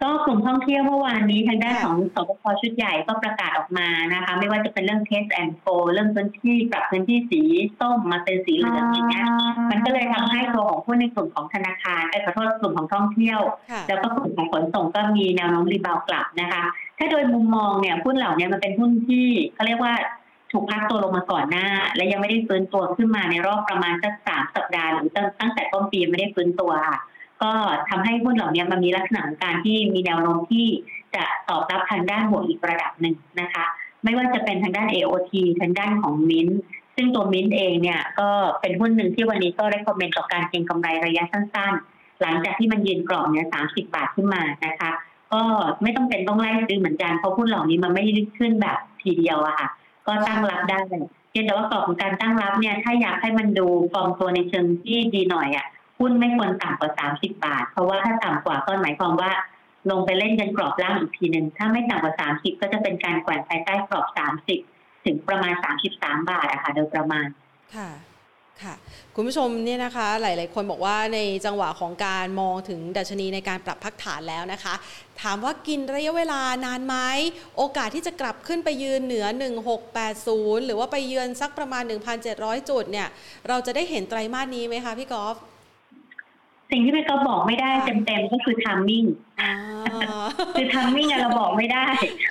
[0.04, 7.42] ก็กลุ่มท่องเที่ยวเมื่อวานนี้ทางด้านค่ะของศบคชุดใหญ่ก็ประกาศออกมานะคะ ไม่ว่าจะเป็นเรื่อง Test and Go เรื่องพื้นที่ปรับพื้นที่สี
[7.80, 9.26] ส้มมาเป็นสีเหลืองอย่างเงี้ย
[9.70, 13.40] มันก็เลยทำให้ตัวของหุ้นในกลุ่มของธนาคารไอ้ยขอโทษกลุ่มของท่องเที่ยว
[13.70, 16.62] ค่ะแล้วก็กลุ่มของขนส่งก็มีแนวโน้ม rebound กลับนะคะ
[16.98, 19.94] ถ้าโดยมุมมองเนี่ยหุ้นเหล่านี้มันเป็นหุ้นที่เขาเรียกว่า
[20.52, 26.98] ถูกพักตัวลงมาก่อนหน้า และยังไม่ได้ฟื้นตัวขึ้นมาในรอบประมาณสักสามสัปดาห์หรือตั้งตั้งแต่ต้นปีไม่ได้ฟื้นตัวค่ะ
[27.42, 27.52] ก็
[27.88, 30.66] ทำให้หุ้นเหล่านี้มันมีลักษณะของการที่มีแนวโน้มที่
[31.14, 33.64] จะตอบรับทางด้านบวกอีกระดับหนึ่งนะคะ
[34.04, 36.48] ไม่ว่าจะเป็นทางด้าน AOT ทางด้านของมิ้น
[36.96, 38.28] ซึ่งตัวมิ้นเองเนี่ยก็
[38.60, 44.90] เป็นหุ้นหนึ่งที่วันนี้ก็ได้คอมเมนต์ต่อการเก็งกำไรระยะสั้นๆ หลังจากที่มันยืนกรอบเนี่ย30บาทขึ้นมานะคะ
[45.32, 45.42] ก็
[45.82, 49.68] ไม่ต้องเป็นต้องไล่ซื้อเหมือนกัน เพราะหุ้นเหล่านี้มันไม่ได้ขึ้นแบบทีเดียวอะค่ะ
[50.06, 50.78] ก็ตั้งรับได้
[51.30, 55.66] เพียงแต่ว่ากรอบของการตั้งรับเนี่ยถ้าอยากให้มันดูฟอร์มตัวในเชิงที่ดีหน่อยอะ
[56.04, 59.30] หุ้นไม่ควรต่ำกว่า 30 บาท เพราะว่าถ้าต่ำกว่าก็หมายความว่า
[59.90, 64.06] ลงไปเล่นกันกรอบล่างอีกทีหนึ่งถ้าไม่ต่ำกว่า 30 ก็จะเป็นการแกว่งภายใต้กรอบ
[64.56, 65.54] 30 ถึงประมาณ
[65.90, 67.26] 33 บาทอะค่ะโดยประมาณ
[67.76, 67.90] ค่ะ
[68.62, 68.74] ค่ะ
[69.14, 74.74] คุณผู้ชมเนี่ยนะคะหลาย ๆ คนบอกว่าในจังหวะของการมองถึงดัชนีในการปรับพักฐานแล้วนะคะ
[75.22, 76.96] ถามว่ากินระยะเวลานานไหม
[77.56, 79.26] โอกาสที่จะกลับขึ้นไปยืนเหนือ
[79.96, 81.82] 1680 หรือว่าไปเยือนสักประมาณ
[82.26, 83.08] 1,700 จุดเนี่ย
[83.48, 85.36] เราจะได้เห็นไตรมาสนี้ไหมคะพี่กอล์ฟ
[86.70, 89.04] สิ่งที่พี่กอล์ฟบอกไม่ได้ค่ะเต็มๆก็คือ timing
[89.40, 89.52] อ่า
[90.56, 91.86] คือ timing อะเราบอกไม่ได้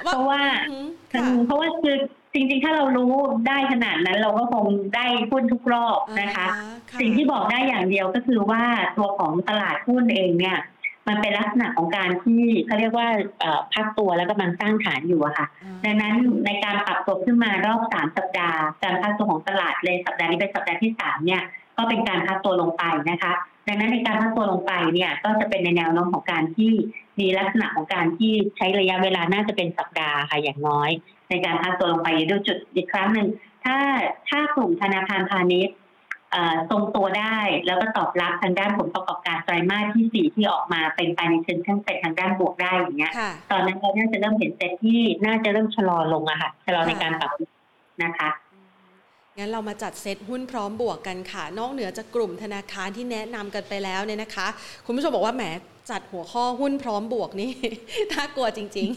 [0.06, 1.96] เพราะว่าอืมค่ะเพราะว่าคือ
[2.34, 3.14] จริงๆ ถ้าเรารู้
[3.48, 4.66] ได้ขนาดนั้นเราก็คง
[4.96, 6.46] ได้หุ้นทุกรอบนะคะ
[7.00, 8.64] สิ่งที่บอกได้อย่างเดียวก็คือว่า
[8.98, 10.58] ตัวของตลาดหุ้นเองเนี่ย
[11.08, 13.08] มันเป็นลักษณะของการที่เขาเรียกว่า
[13.74, 15.48] พักตัวแล้วกำลังสร้างฐานอยู่อะค่ะ
[15.86, 16.16] ดังนั้น
[16.46, 21.42] ในการปรับตัวขึ้นมารอบสามสัปดาห์ การพักตัวของตลาดเลยสัปดาห์นี้เป็นสัปดาห์ที่สามเนี่ย
[21.78, 23.32] ก็เป็นการพักตัวลงไปนะคะ
[23.68, 26.72] ดังนั้นในการพักตัวลงไปเนี่ยก็จะเป็นในแนวโน้มของการที่
[27.20, 30.90] มีลักษณะของการที่ใช้ระยะเวลาน่าจะเป็นสัปดาห์ค่ะอย่างน้อย
[31.30, 33.28] ในการพักตัวลงไปดูจุดอีกครั้งหนึ่ง
[33.64, 33.78] ถ้า
[34.30, 35.78] ถ้ากลุ่มธนาคารพาณิชย์
[36.70, 43.14] ทรงตัวได้แล้วก็ตอบรับทางด้านผลประกอบการไตรมาสที่สี่ที่ออกมาเป็นไปในเชิงทั้งเป็นทางด้านบวกได้อย่างเงี้ย
[43.52, 47.32] ตอนนั้นเราน่าจะเริ่มเห็นเซ็ตที่น่าจะเริ่มชะลอลงอะค่ะชะลอในการปรับ
[48.04, 48.30] นะคะ
[49.38, 54.48] งั้นเรามาจัดเซตหุ้นพร้อมบวกกันค่ะ นอกเหนือจากกลุ่มธนาคารที่แนะนำกันไปแล้วเนี่ยนะคะ
[54.86, 55.44] คุณผู้ชมบอกว่าแหม
[55.92, 57.52] จัดหัวข้อหุ้นพร้อมบวกนี่
[58.14, 58.90] น่ากลัวจริง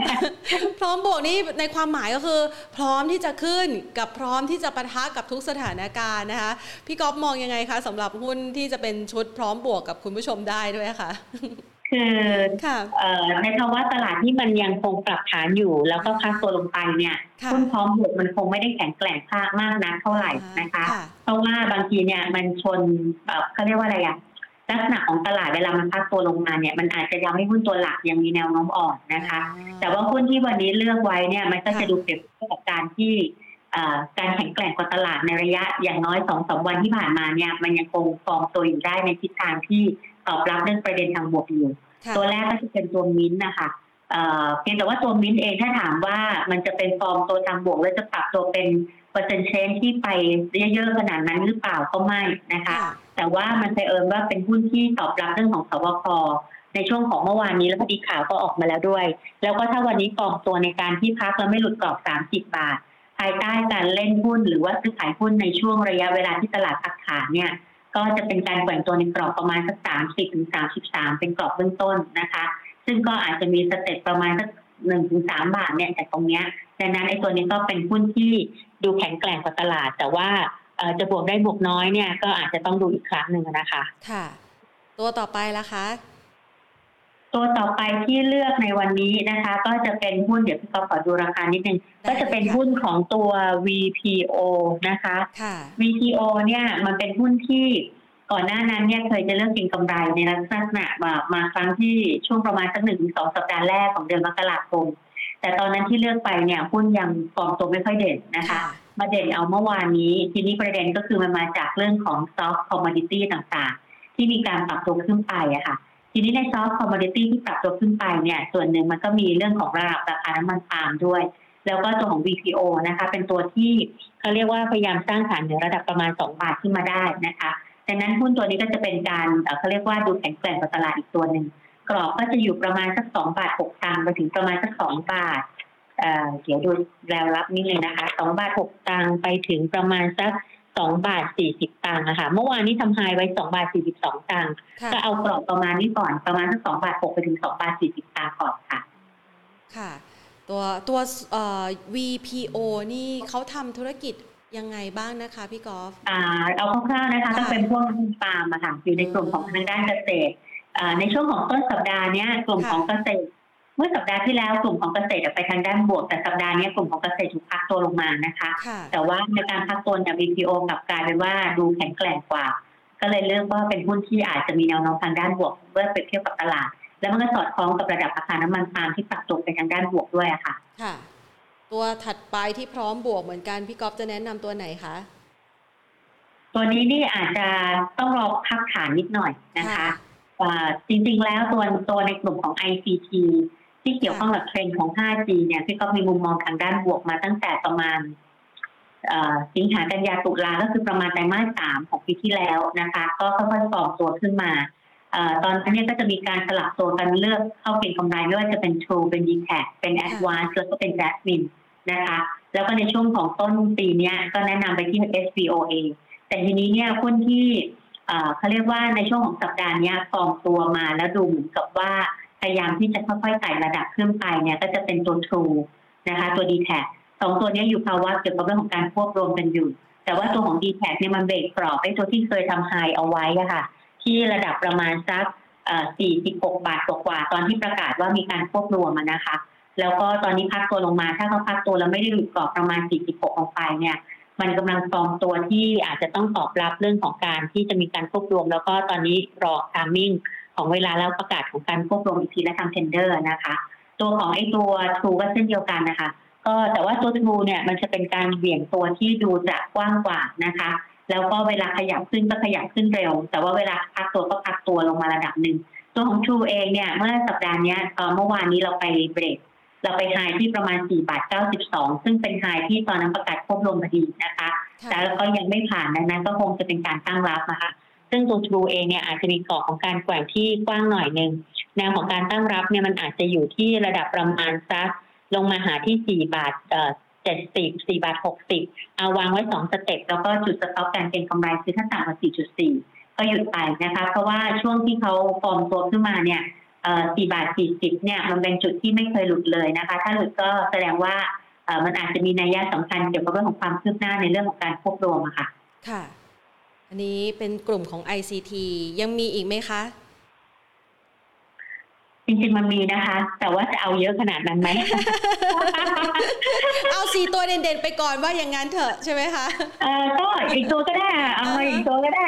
[0.00, 2.40] ๆ พร้อมบวกนี่ในความหมายก็คือ
[2.76, 6.52] พร้อมที่จะขึ้นกับพร้อมที่จะปะทะกับทุกสถานการณ์นะคะ
[6.86, 11.10] พี่ก๊อฟมองยังไงคะสำหรับหุ้นที่จะเป็นชุดพร้อมบวกกับคุณผู้ชมได้ด้วยค่ะ
[11.90, 12.14] คือ
[13.42, 17.16] ในภาวะตลาดที่มันยังคงปรับฐานอยู่ แล้วก็ค่าตัวลงไปเนี่ย
[17.52, 19.18] หุ้นพร้อมบวกมันคงไม่ได้แข็งแกร่ง
[19.60, 20.84] มากนักเท่าไหร่นะคะ
[21.24, 22.80] เพราะว่าบางทีเนี่ยมันชน
[23.52, 24.16] เขาเรียกว่าอะไรอะ
[24.70, 29.40] ลักษณะของตลาดเวลามันพักตัวลงมาเนี่ยมันอาจจะยังให้หุ้นตัวหลักยังมีแนวโน้มอ่อนนะคะ
[29.80, 33.12] แต่ว่าหุ้นที่วันนี้เลือกไว้เนี่ยมันก็จะดูเปรียบเทียบกับการที่
[34.18, 39.82] การแข็งแกร่งกว่าตลาดในระยะอย่างน้อยสองสาวันที่ผ่านมาเนี่ยมันยังคงฟอร์มตัวอยู่ได้ในทิศทางที่
[40.28, 41.68] ตอบรับเรื่องประเด็นทางบวกอยู่
[42.16, 43.68] ตัวแรกก็จะเป็นตัวมิ้นนะคะ
[44.60, 46.18] เพียงแต่ว่าตัวมิ้นเองถ้าถามว่า
[46.50, 48.66] มันจะเป็นฟอร์มตัวทางบวก แล้วจะปรับตัวเป็น
[49.12, 50.06] percent change ที่ไป
[50.74, 52.76] เยอะๆขนาดนั้นหรือเปล่าก็ไม่นะคะ
[53.16, 56.06] แต่ว่ามันบังเอิญว่าเป็นหุ้นที่ตอบรับเรื่องของศบค
[56.74, 59.06] ในช่วงของเมื่อวานนี้แล้วพอดีข่าวก็ออกมาแล้วด้วย
[59.42, 61.96] แล้วก็ถ้าวันนี้ฟอร์มตัวในการที่พักแล้วไม่หลุดกรอบ
[62.28, 62.78] 30 บาท
[63.18, 67.50] ภายใต้การเล่นหุ้นหรือว่าซื้อขายหุ้นในช่วงระยะเวลาที่ตลาดพักฐานเนี่ย
[67.96, 72.44] ก็จะเป็นการแกว่งตัวในกรอบประมาณสักสามสิบถึงสามสิบสามเป็นกรอบเบื้องต้นนะคะ
[72.86, 74.48] ซึ่งก็อาจจะมี step ประมาณสัก
[74.86, 76.44] หนึ่งถึงสามบาทเนี่ยจากตรงเนี้ย
[76.80, 78.32] ดังนั้นไอ้ตัวนี้ก็เป็นหุ้นที่
[78.84, 80.28] ดูแข็งแกร่งกว่าตลาด แต่ว่า
[80.98, 84.24] จะบวกได้บวกน้อยเนี่ยก็อาจจะต้องดูอีกครั้งหนึ่งนะคะ ค่ะ
[84.98, 85.84] ตัวต่อไปละคะ
[87.34, 93.30] ตัวต่อไปที่เลือกในวันนี้นะคะ ก็จะเป็นหุ้นเดี๋ยวพี่ก็ขอดูราคานิดนึงก็จะเป็นหุ้นของตัว
[93.66, 94.38] VPO
[94.88, 95.16] นะคะ
[95.80, 97.66] VPO เนี่ยมันเป็นหุ้นที่
[98.32, 101.94] ก่อนหน้านั้นเนี่ยเคยจะเลือกเก็งกำไรในลักษณะแบบมาครั้งที่
[102.26, 104.86] ช่วงประมาณสักหนึ่งสองสัปดาห์แรกของเดือนมกราคม
[105.40, 108.58] แต่ตอนนั้นที่เลือกไปเนี่ยหุ้นยังฟอร์มตัวไม่ค่อยเด่นนะคะ
[108.98, 115.76] มาเด่นเอาเมื่อวานนี้ ทีนี้ประเด็นก็คือมันมาจากเรื่องของ soft commodity ต่างๆ ที่มีการปรับตัวขึ้นไปอะค่ะ
[116.12, 121.22] ทีนี้ใน soft commodity ที่ปรับตัวขึ้นไปเนี่ยส่วนหนึ่งมันก็มีเรื่องของระดับราคาน้ำมันปาล์มด้วย
[121.66, 123.72] แล้วก็ตัวของ VPO นะคะ เป็นตัวที่
[124.20, 127.50] เขาเรียกว่าพยายามสร้างฐานเหนือระดับประมาณ 2 บาทขึ้นมาได้นะคะ
[127.88, 131.46] ดังนั้นหุ้นตัวนี้ก็จะเป็นการเขาเรียกว่าดูแข็งแกร่งกว่าตลาดอีกตัวหนึ่ง
[131.90, 135.42] กรอบก็จะอยู่ประมาณสักสองบาทหกตังค์ไปถึงประมาณสักสองบาท
[136.42, 136.70] เดี๋ยวดู
[137.08, 140.32] แนวรับนี่เลยนะคะสองบาทหกตังค์ไปถึงประมาณสัก
[140.78, 144.54] สองบาทสี่สิบตังค์นะคะเมื่อวานนี้ทำไฮไว้สองบาทสี่สิบสองตังค์
[144.92, 148.80] ก็เอากรอบประมาณนี้ก่อนประมาณสักสองบาทหกไปถึงสองบาทสี่สิบตังค์ก่อนค่ะ
[149.76, 149.90] ค่ะ
[150.48, 151.00] ตัวตัว
[151.32, 151.64] เอ่อ
[151.94, 152.56] VPO
[152.94, 154.14] นี่เขาทำธุรกิจ
[154.58, 156.20] ยังไงบ้างนะคะพี่กอล์ฟอ่า
[156.56, 157.84] เอาคร่าวๆนะคะก็เป็นพวก
[158.22, 160.34] ปาล์มอะค่ะอยู่ในกลุ่มของทางด้านเกษตร
[160.98, 163.28] ในช่วงของต้นสัปดาห์นี้กลุ่มของเกษตร
[163.78, 168.50] เมื่อสัปดาห์ที่แล้วกลุ่มของเกษตรไปทางด้านบวก แต่สัปดาห์นี้กลุ่มของเกษตรถูกพักตัวลงมานะคะ
[168.92, 172.46] แต่ว่าในการพักตัวเนี่ย VPO กลับกลายเป็นว่าดูแข็งแกร่งกว่า
[173.00, 176.68] ก็เลยเลือกว่าเป็นหุ้นที่อาจจะมีแนวโน้มทางด้านบวกเมื่อเปรียบเทียบกับตลาด
[177.00, 180.94] แล้วมันก็สอดคล้องกับระดับราคาน้ำมันปาล์มที่ปรับตัวไปทางด้านบวกด้วยอะค่ะ ค่ะ
[181.72, 184.94] ตัวถัดไปที่พร้อมบวกเหมือนกันพี่ก๊อฟจะแนะนำตัวไหนคะ
[186.54, 187.48] ตัวนี้นี่อาจจะ
[187.98, 189.88] ต้องรอพักฐานนิดหน่อยนะคะ
[190.88, 193.10] จริงๆ แล้วตัวตัวในกลุ่มของ ICT
[193.88, 197.98] ที่เกี่ยวข้องกับเทรนด์ของ 5G เนี่ยที่ก็มีมุมมองทางด้านบวกมาตั้งแต่ประมาณ
[199.54, 204.52] สิงหากันยาตุลาก็คือประมาณไตรมาสสามของปีที่แล้วนะคะ ก็ค่อยๆฟอร์มตัวขึ้นมา
[205.42, 211.46] ตอนนี้ก็จะมีการสลับตัวกันเลือกเข้าเป็นกำไรไม่ว่าจะเป็น True เป็น d t a c เป็น Advance แล้วก็เป็น Jasmine
[211.90, 212.18] นะคะ
[212.52, 215.74] แล้วก็ในช่วงของต้นปีนี้ก็แนะนำไปที่ SBOA
[216.28, 217.46] แต่ทีนี้เนี่ยหุ้นที่
[218.36, 221.92] เขาเรียกว่าในช่วงของสัปดาห์นี้ฟอร์มตัวมาแล้วดูเหมือนกับว่า
[222.40, 225.54] พยายามที่จะค่อยๆไต่ระดับขึ้นไปเนี่ยก็จะเป็นตัว True
[226.08, 226.70] นะคะตัว d t แท
[227.20, 229.68] สองตัวนี้อยู่ภาวะเกี่ยวกับเรื่องของการควบรวมกันอยู่
[230.04, 233.62] แต่ว่าตัวของ d t แทเนี่ยมันเบรกกรอบไอ้ตัวที่เคยทำไฮเอาไว้อะค่ะ
[234.02, 235.24] ที่ระดับประมาณสัก
[235.98, 239.36] 46 บาทกว่าตอนที่ประกาศว่ามีการควบรวมนะคะ
[239.80, 243.96] แล้วก็ตอนนี้พักตัวลงมา ถ้าเขาพักตัวแล้วไม่ได้หลุดกรอบประมาณ 46 ลงไปเนี่ย
[244.40, 250.12] มันกำลังฟอร์มตัวที่อาจจะต้องตอบรับเรื่องของการที่จะมีการควบรวม แล้วก็ตอนนี้รอ timing
[250.58, 253.54] ของเวลาแล้วประกาศของการควบรวมอีกทีและทำ tender นะคะ
[254.00, 256.08] ตัวของไอ้ตัวทรูก็เช่นเดียวกันนะคะ
[256.46, 260.70] ก็แต่ว่าตัวทรูเนี่ยมันจะเป็นการเหวี่ยงตัวที่ดูจะกว้างกว่านะคะ
[261.10, 265.56] แล้วก็เวลาขยับขึ้นก็ขยับขึ้นเร็ว แต่ว่าเวลาพักตัวก็พักตัวลงมาระดับหนึ่ง
[265.94, 267.76] ตัวของ True เองเนี่ยเมื่อสัปดาห์นี้
[268.14, 269.38] เมื่อวานนี้เราไปเบรก
[269.82, 271.22] เราไปไฮที่ประมาณ4บาท
[271.62, 274.48] 92 ซึ่งเป็นไฮที่ตอนนั้นประกาศควบรวมพอดีนะคะ
[274.90, 277.70] แต่แล้วก็ยังไม่ผ่านดังนั้นก็คงจะเป็นการตั้งรับนะคะ
[278.10, 281.32] ซึ่งตัว True เองเนี่ยอาจจะมีกรอบของการแกว่งที่กว้างหน่อยหนึ่ง
[281.76, 284.88] แนวของการตั้งรับเนี่ยมันอาจจะอยู่ที่ระดับประมาณสัก
[285.34, 286.90] ลงมาหาที่ 4 บาทเอ่อ
[287.24, 288.16] 70 4บาท
[288.58, 292.16] 60 เอาวางไว้ 2 สเต็ป แล้วก็จุดสต็อปการเก็งกำไรคือถ้าต่ำกว่า
[292.66, 296.42] 4.4 ก็หยุดไปนะคะ เพราะว่าช่วงที่เขาฟอร์มตัวขึ้นมาเนี่ย
[297.16, 301.14] สี่บาทสี่สิบเนี่ย มันเป็นจุดที่ไม่เคยหลุดเลยนะคะ ถ้าหลุดก็แสดงว่า
[301.84, 305.46] มันอาจจะมีนัยยะสำคัญเกี่ยวกับเรื่องของความคืบหน้าในเรื่องของการควบรวมอะค่ะ
[305.88, 306.02] ค่ะ
[306.90, 308.52] อันนี้เป็นกลุ่มของ ICT
[309.00, 309.82] ยังมีอีกไหมคะ
[312.26, 314.68] จริงๆมันมีนะคะ แต่ว่าจะเอาเยอะขนาดนั้นไหม
[316.90, 319.46] เอาสี่ตัวเด่นๆไปก่อนว่าอย่างนั้นเถอะใช่ไหมคะ
[319.82, 322.24] เออก็อีกตัวก็ได้เอาอีกตัวก็ได้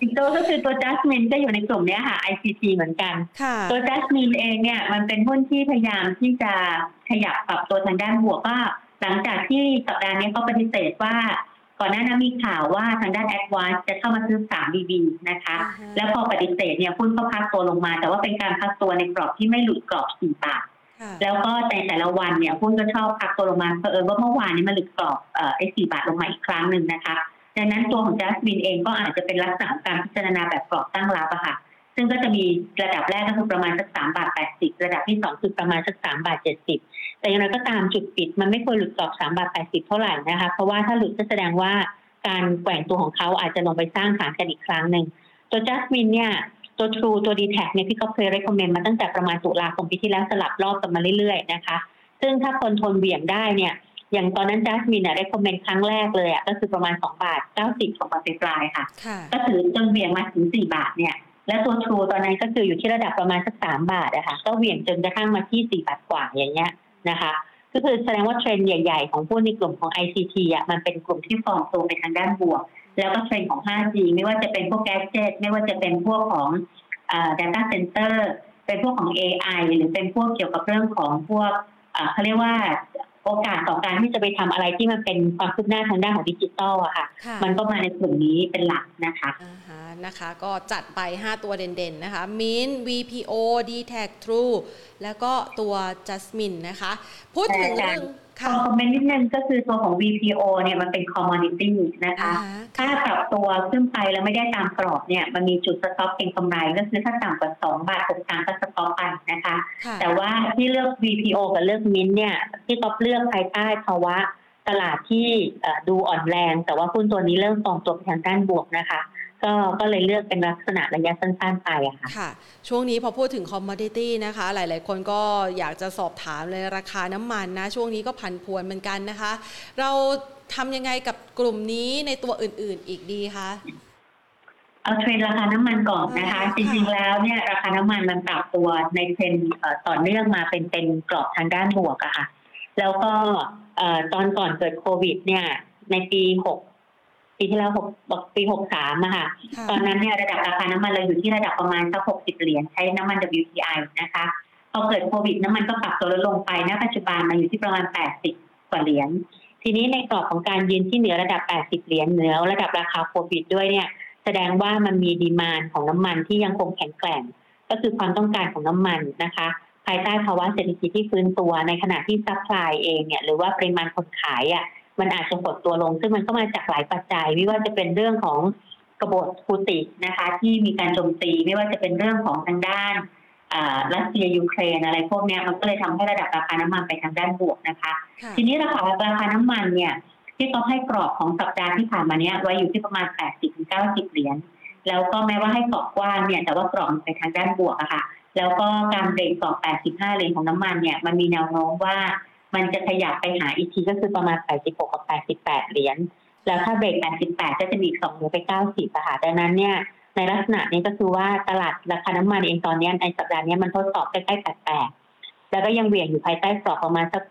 [0.00, 3.14] อีกตัวก็คือตัวจัสมินก็อยู่ในกลุ่มนี้ค่ะ ICT เหมือนกัน
[3.70, 6.52] ตัวจัสมินเองเนี่ยมันเป็นหุ้นที่พยายามที่จะ
[7.08, 8.56] ขยับปรับตัวทางด้านบวกก็
[9.00, 11.14] หลังจากที่สัปดาห์นี้เขาปฏิเสธว่า
[11.80, 14.92] ก่อนหน้านั้นมีข่าวว่าทางด้าน Advance จะเข้ามาซื้อ 3BB
[15.30, 15.56] นะคะ
[15.96, 20.64] แล้วพอปฏิเสธเนี่ยหุ้นก็พักตัวลงมา แต่ว่าเป็นการพักตัวในกรอบที่ไม่หลุดกรอบ4บาท
[21.22, 27.14] แล้วก็ในแต่ละวันเนี่ยหุ้นก็ชอบพักตัวลงมาเพอเอิญว่าเมื่อวานนี้มันหลุดกรอบเอ่อไอ้4บาทลงมาอีกครั้งหนึ่งนะคะ
[27.56, 31.54] ดังนั้นตัวของจัสมินเองก็อาจจะเป็นลักษณะการพิจารณาแบบกรอบตั้งรับอะค่ะ
[31.96, 32.44] ซึ่งก็จะมี
[32.82, 36.78] ระดับแรกก็คือประมาณสักสามบาทแปดสิบระดับที่สองคือประมาณสักสามบาทเจ็ดสิบ
[37.22, 41.72] แต่อย่างไรก็ตามจุดปิด มันไม่ควรหลุดกรอบสามบาทแปดสิบเท่าไหร่นะคะ เพราะว่าถ้าหลุดก็แสดงว่า
[42.28, 45.04] การแกว่งตัวของเขาอาจจะลงไปสร้างฐานกันอีกครั้งหนึ่ง
[45.50, 46.30] ตัวจัสมินเนี่ย
[46.78, 51.76] ตัว True ตัว d t แทเนี่ยพี่ก็เคย recommend มาตั้งแต่ประมาณตุลาคมปีที่แล้วสลับรอบกันมาเรื่อยๆนะคะ
[52.20, 53.72] ซึ่งถ้าคนทนเบี่ยงได้เนี่ย
[54.12, 58.84] อย่างตอนนั้นจัสมินเนี่ย recommend ครั้งแรกเลยอะก็คือประมาณ2บาท90ของตอนปลายค่ะ
[59.32, 61.14] ก็ถือจนเหวี่ยงมาถึง4บาทเนี่ย
[61.48, 66.70] และตัว True ตอนนั้นก็คืออยู่ที่ระดับประมาณสัก3บาทอะคะ่ะก็เหวี่ยงจนกระทั่งมาที่4บาทกว่าอย่างเงี้ย
[67.10, 67.32] นะคะ
[67.72, 72.62] ก็คือแสดงว่าเทรนด์ใหญ่ ๆ ของพวกในกลุ่มของ ICT อะมันเป็นกลุ่มที่ฟอร์มตัวไปทางด้านบวก
[72.98, 76.48] แล้วก็เทรนด์ของ 5G ไม่ว่าจะเป็นพวก gadget ไม่ว่าจะเป็นพวกของ
[77.38, 78.12] data center
[78.66, 81.52] เป็นพวกของ AI หรือเป็นพวกเกี่ยวกับเรื่องของพวก
[82.12, 82.54] เขาเรียกว่า
[83.24, 87.06] โอกาสต่อการที่จะไปทำอะไรที่มันเป็นความคืบหน้าทางด้านของดิจิตอลอะค่ะ
[87.42, 89.30] มันก็มาในกลุ่มนี้เป็นหลักนะคะ
[90.06, 93.32] นะคะ ก็จัดไป 5 ตัวเด่นๆ นะคะมิน VPO
[93.70, 94.54] d t a c True
[95.02, 95.74] แล้วก็ตัว
[96.08, 96.92] Jasmine นะคะ
[97.34, 98.02] พูดถึงเรื่อง
[98.40, 102.32] comment นิดนึงก็คือตัวของ VPO เนี่ยมันเป็น commodity นะคะ
[102.76, 109.56] ถ้าปรับตัวขึ้นไปแล้วไม่ได้ตามกรอบเนี่ยมันมีจุด stop เป็นกำไรก็คือถ้าต่ำกว่า 2 บาท6ตังก็ stop ไปนะคะ
[110.00, 112.34] แต่ว่าที่เลือก VPO กับเลือกมินเนี่ย
[112.66, 114.16] ที่ต๊อปเลือกภายใต้ภาวะ
[114.68, 115.28] ตลาดที่
[115.88, 119.00] ดูอ่อนแรง แต่ว่าหุ้นตัวนี้เริ่มฟองตัวไปทางด้านบวกนะคะ
[119.44, 122.30] ก็ก็เลยเลือกเป็นลักษณะระยะสั้นๆไปอะค่ะค่ะ
[122.68, 125.22] ช่วงนี้พอพูดถึงคอมมอดิตี้นะคะ หลายๆ คนก็
[125.58, 129.32] อยากจะสอบถามเลยราคาน้ำมันนะ ช่วงนี้ก็ผันผวนเหมือนกันนะคะ
[129.80, 129.90] เรา
[130.54, 133.50] ทำยังไงกับกลุ่มนี้ในตัวอื่นๆอีกดีคะ
[134.82, 139.34] เอาเทรนราคาน้ำมันก่อนนะคะ จริงๆแล้วเนี่ยราคาน้ำมันมันปรับตัวในเทรน
[139.86, 142.26] ต่อเนื่องมาเป็นเป็นกรอบทางด้านบวกอะค่ะ
[142.78, 143.12] แล้วก็
[144.12, 145.44] ตอนก่อนเกิดโควิดเนี่ย
[145.90, 146.58] ในปีหก
[147.42, 147.80] ปีที่แล้วห
[148.20, 149.26] กปีหกสามอะค่ะ
[149.68, 154.24] ตอนนั้นเนี่ยระดับราคาน้ำมันเราอยู่ที่ระดับประมาณสักหกสิบเหรียญใช้น้ำมัน WTI นะคะ
[154.72, 158.34] พอเกิดโควิดน้ำมันก็ปรับตัวลดลงไปณปัจจุบันมาอยู่ที่ประมาณแปดสิบ
[158.70, 159.08] กว่าเหรียญ
[159.62, 163.88] ทีนี้ในกรอบของการยืนที่เหนือระดับแปดสิบเหรียญเหนือระดับราคาโควิดด้วยเนี่ย
[164.24, 167.22] แสดงว่ามันมี demand ของน้ำมันที่ยังคงแข็งแกร่ง
[167.70, 169.48] ก็คือความต้องการของน้ำมันนะคะ
[169.86, 174.64] ภายใต้ภาวะเศรษฐกิจที่ฟื้นตัวในขณะที่ supply เองเนี่ยหรือว่าปริมาณคนขายอะ
[175.00, 178.38] มันอาจจะหดตัวลง ซึ่งมันก็มาจากหลายปัจจัย ไม่ว่าจะเป็นเรื่องของ
[179.00, 182.94] กบฏฮูตีนะคะ ที่มีการโจมตีไม่ว่าจะเป็นเรื่องของทางด้าน
[183.94, 187.92] รัสเซียยูเครนอะไรพวกนี้มันก็เลยทำให้ระดับราคาน้ำมันไปทางด้านบวกนะคะ
[188.36, 189.94] ทีนี้ราคาราคาน้ำมันเนี่ย
[190.36, 193.06] ที่เขาให้กรอบของสัปดาห์ที่ผ่านมาเนี้ยไว้อยู่ที่ประมาณ
[193.60, 194.36] 80-90 เหรียญ
[194.88, 198.02] แล้วก็แม้ว่าให้กรอบกว้างเนี่ย แต่ว่ากรอบไปทางด้านบวกอะค่ะ
[198.36, 201.96] แล้วก็การเบรกกรอบ 85 เหรียญของน้ำมันเนี่ยมันมีแนวโน้มว่า
[202.54, 205.02] มันจะขยับไปหาอีกทีก็คือประมาณ 86 กับ
[205.38, 205.96] 88 เหรียญ
[206.46, 206.94] แล้วถ้าเบรก
[207.28, 208.38] 88 ก็จะมีอีก2เหรียญไป
[208.70, 209.74] 90ค่ะดังนั้นเนี่ย
[210.16, 214.44] ในลักษณะนี้ก็คือว่าตลาดราคาน้ำมันเองตอนนี้ในสัปดาห์นี้มันทดสอบใกล้ๆ
[214.92, 217.24] 88 แล้วก็ยังเหวี่ยงอยู่ภายใต้กรอบประมาณสัก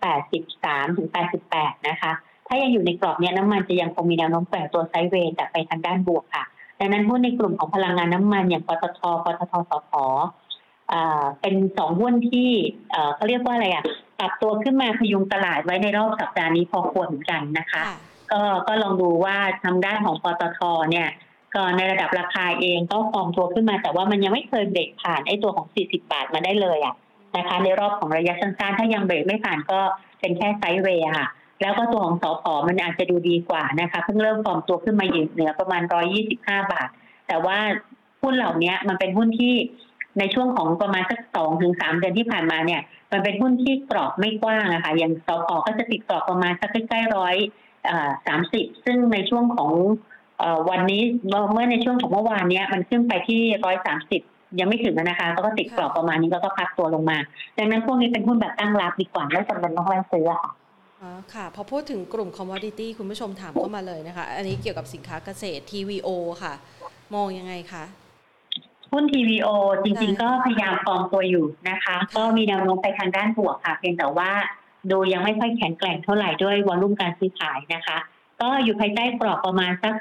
[0.47, 1.07] 83 ถึง
[1.47, 2.11] 88 นะคะ
[2.47, 6.43] ถ้ายังอยู่ในกรอบเนี้ยน้ำมันจะยังคงมีแนวโน้มแกว่งตัวไซด์เวย์แต่ไปทางด้านบวกค่ะ
[6.79, 9.91] ดังนั้นหุ้นในกลุ่มของพลังงานน้ำมันอย่างปตทปตทสพ
[11.41, 12.49] เป็นสองหุ้นที่
[13.15, 13.83] เขาเรียกว่าอะไรอะ
[14.21, 17.81] ปรับตัวขึ้นมาพยุงตลาดไว้ในรอบสัปดาห์นี้พอควรเหมือนกันนะคะ
[18.31, 20.59] ก็ก็ลองดูว่าทางด้านของปตท
[20.91, 21.07] เนี่ย
[21.55, 26.95] ก็ในระดับราคาเองก็ฟอร์มตัวขึ้นมา แต่ว่ามันยังไม่เคยเบรกผ่านไอ้ตัวของ 40 บาทมาได้เลยอะ
[27.37, 29.79] นะคะ ในรอบของระยะสั้นๆถ้ายังเบรกไม่ผ่านก็
[30.19, 31.27] เป็นแค่ไซด์เวย์ค่ะ
[31.61, 35.81] แล้วก็ตัวของสอพอมันอาจจะดูดีกว่านะคะ เพิ่งเริ่มฟอร์มตัวขึ้นมาอยู่เหนือประมาณ
[36.27, 36.87] 125 บาท
[37.27, 37.57] แต่ว่า
[38.21, 39.53] หุ้นเหล่านี้มันเป็นหุ้นที่
[40.19, 42.81] ในช่วงของประมาณสักสองถึงสามเดือนที่ผ่านมาเนี่ย
[43.11, 47.35] มันเป็นหุ้นที่กรอบไม่กว้างอะคะอย่างสอพอก็จะติดกรอบประมาณสักใกล้ร้อย
[48.27, 49.71] สามสิบซึ่งในช่วงของ
[50.69, 51.01] วันนี้
[51.53, 54.21] เมื่อในช่วงของเมื่อวานนี้มันขึ้นไปที่ร้อยสามสิบ
[54.59, 57.17] ยังไม่ถึงนะคะก็ติดกรอบประมาณนี้แล้วก็พักตัวลงมา
[57.57, 60.51] ดังนั้นพวกนี้เป็นหุ้นแบบตั้งรับดีกว่าไม่จำเป็นต้องเร่งซื้อค่ะ
[61.01, 66.09] อ๋อค่ะ พอพูดถึงกลุ่ม commodity คุณผู้ชมถามเข้ามาเลยนะคะ อันนี้เกี่ยวกับสินค้าเกษตร TVO
[66.43, 66.53] ค่ะ
[67.15, 67.83] มองยังไงคะ
[68.91, 69.49] หุ้น TVO
[69.83, 74.31] จริง ๆ ก็พยายามฟอร์มตัวอยู่นะคะ ก็มีแนวโน้มไปทางด้านบวกค่ะ เพียงแต่ว่า
[74.91, 77.97] ดูยังไม่ค่อยแข็งแกร่งเท่าไหร่ด้วย volume การซื้อขายนะคะ
[78.41, 79.95] ก็อยู่ภายใต้กรอบประมาณสัก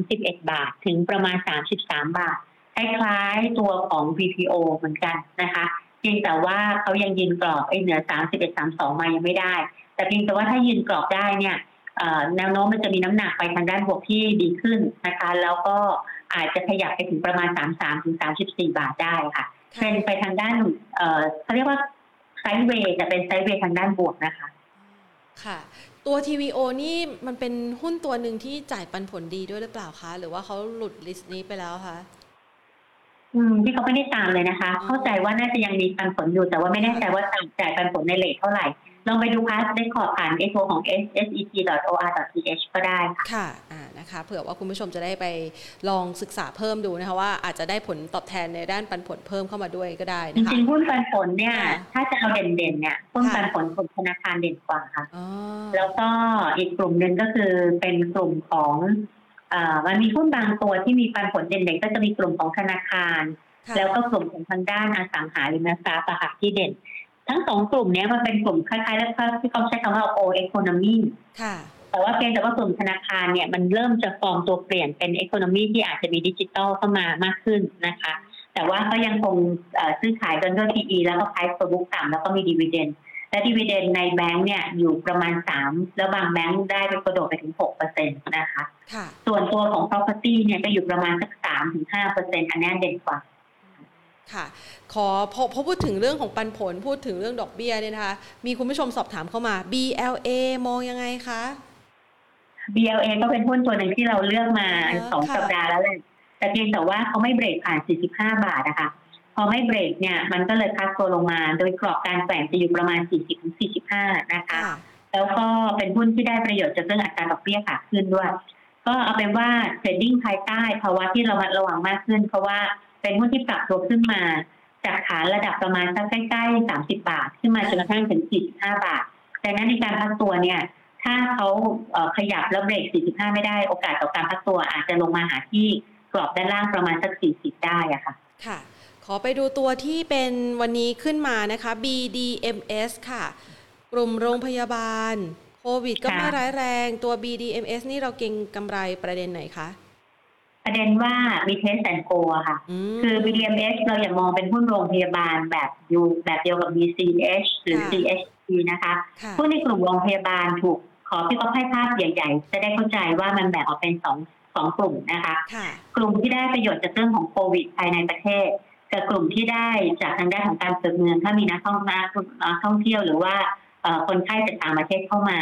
[0.00, 1.36] 31 บาท ถึงประมาณ
[1.76, 2.36] 33 บาท
[2.74, 5.64] คล้ายๆตัวของ VPO เหมือนกันนะคะ
[6.00, 9.54] เพียงแต่ว่าเขายังยืนกรอบไอ้เหนือ 31 32 มายังไม่ได้
[9.94, 11.56] แต่เพียงแต่ว่าถ้ายืนกรอบได้เนี่ย
[12.36, 15.76] แนวโน้มมันจะมีน้ำหนักไปทางด้านบวกที่ดีขึ้นนะคะ แล้วก็
[16.34, 18.16] อาจจะขยับไปถึงประมาณ 33ถึง
[18.46, 20.56] 34 บาทได้ค่ะเทรนไปทางด้าน
[21.42, 21.78] เขาเรียกว่า
[22.40, 24.48] ไซด์เวย์จะเป็นไซด์เวย์ทางด้านบวกนะคะ
[25.44, 25.58] ค่ะ
[26.06, 26.96] ตัว TVO นี่
[27.26, 32.15] มันเป็นหุ้นตัวหนึ่งที่จ่ายปันผลดีด้วยหรือเปล่าคะ หรือว่าเขาหลุดลิสต์นี้ไปแล้วคะอืม
[33.64, 37.22] ที่เขาไม่ได้ตามเลยนะคะ เข้าใจว่าน่าจะยังมีปันผลอยู่ แต่ว่าไม่แน่ใจว่า
[37.60, 38.66] จ่ายปันผลในเลทเท่าไหร่
[39.08, 43.00] ลองไปดูพาสได้ขอผ่านเอโของ set.or.th ก็ได้
[43.32, 45.26] ค่ะอ่านะคะเผื่อว่าคุณผู้ชมจะได้ไป
[45.88, 51.56] ลองศึกษาเพิ่มดูนะคะว่าอาจจะได้ผลตอบแทนในด้านปันผลเพิ่มเข้ามาด้วยก็ได้นะคะจริงๆหุ้นปันผลเนี่ย
[51.92, 55.04] ถ้าจะเอาเด่นๆเนี่ยหุ้นปันผลกลุ่มธนาคารเด่นกว่าค่ะ
[55.76, 56.08] แล้วก็
[56.58, 58.74] อีกกลุ่มหนึ่งก็คือเป็นกลุ่มของ
[59.86, 63.22] มันมีหุ้นบางตัวที่มีปันผลเด่นๆก็จะมีกลุ่มของธนาคาร
[63.76, 66.72] แล้วก็กลุ่มของทางด้านอสังหาริมทรัพย์อะค่ะที่เด่น
[67.28, 70.96] ทั้งสองกลุ่มนี้มันเป็นกลุ่มคล้ายๆแล้วที่เขาใช้คำว่า old economy
[71.90, 78.12] แต่ว่าเพียงแต่ว่ากลุ่มธนาคารเนี่ยมันเริ่มจะฟอร์มตัวเปลี่ยนเป็น economy ที่อาจจะมีดิจิตอลเข้ามามากขึ้นนะคะ
[78.54, 79.36] แต่ว่าก็ยังคง
[80.00, 82.88] ซื้อขายกันด้วย PE แล้วก็ price per book ต่ำแล้วก็มีดีเวเดน
[83.36, 85.34] และดีเวเดนในแบงก์เนี่ยอยู่ประมาณ
[85.64, 88.64] 3 แล้วบางแบงก์ได้ไปกระโดดไปถึง6เปอร์เซ็นต์นะคะ
[89.26, 93.18] ส่วนตัวของ property เนี่ยก็อยู่ประมาณสัก3ถึง5เปอร์เซ็นต์อันนี้เด่นกว่า
[94.32, 94.46] ค่ะ
[94.94, 98.14] ขอพอพอพูดถึงเรื่องของปันผลพูดถึงเรื่องดอกเบี้ยเนี่ยนะคะ
[98.46, 100.28] มีคุณผู้ชมสอบถามเข้ามา BLA
[100.66, 101.42] มองยังไงคะ
[102.74, 104.68] BLA ก็เป็นหุ้นตัวหนึ่งที่เราเลือกมา
[105.12, 105.98] สองสัปดาห์แล้วเลย
[106.38, 107.78] แต่เพียงแต่ว่าเขาไม่เบรกผ่าน
[108.12, 108.88] 45 บาทนะคะ
[109.38, 113.00] พอไม่เบรกเนี่ยมันก็เลยพักตัวลงมา โดยกรอบการแกว่งจะอยู่ประมาณ
[113.66, 114.60] 40-45 นะคะ
[115.12, 118.28] แล้วก็เป็นหุ้นที่ได้ประโยชน์จากเรื่องอัตราดอกเบี้ยขาขึ้นด้วย
[118.86, 122.58] ก็เอาเป็นว่าเทรดดิ้งภายใต้ภาวะที่เราระวังมากขึ้น เพราะว่า
[123.02, 124.20] เป็นหุ้นที่ปรับตัวขึ้นมา
[124.84, 128.22] จากฐานระดับประมาณสักใกล้ๆ 30 บาท ขึ้นมาจนกระทั่งถึง
[128.52, 129.02] 45 บาท
[129.40, 130.60] แต่นั้นในการพักตัวเนี่ย
[131.04, 131.48] ถ้าเขา
[132.16, 135.66] ขยับแล้วเบรก 45 ไม่ได้โอกาสต่อการพักตัวอาจจะลงมาหาที่
[136.12, 138.14] กรอบด้านล่างประมาณสัก 40 ได้อะค่ะ
[138.46, 138.58] ค่ะ
[139.08, 143.24] ขอไปดูตัวที่เป็นวันนี้ขึ้นมานะคะ BDMS ค่ะ
[143.92, 145.14] กลุ่มโรงพยาบาล
[145.60, 149.68] โควิดก็ไม่ร้ายแรง ตัว BDMS นี่เราเก็งกำไรประเด็นไหนคะ
[150.64, 151.14] ประเด็นว่า
[151.48, 152.12] มี Test and Go
[152.48, 152.56] ค่ะ
[153.02, 158.92] คือ BDMS เราอย่ามองเป็นหุ้นโรงพยาบาลแบบอยู่แบบเดียวกับ BCH หรือ CHG นะคะ
[159.38, 160.78] หุ้นในกลุ่มโรงพยาบาลถูก
[161.08, 164.16] ขอพี่ก็ให้ภาพใหญ่ๆ จะได้เข้าใจว่ามันแบ่งออกเป็นสอง
[164.54, 165.34] สองกลุ่มนะคะ
[165.96, 168.48] กลุ่มที่ได้ประโยชน์จากเรื่องของโควิดภายในประเทศ
[168.92, 169.68] กับกลุ่มที่ได้
[170.00, 171.98] จากทางด้านของการเปิดเมืองถ้ามีนักท่องนั
[172.54, 173.34] กท่องเที่ยวหรือว่า
[174.08, 175.38] คนไข้จากต่างประเทศเข้ามา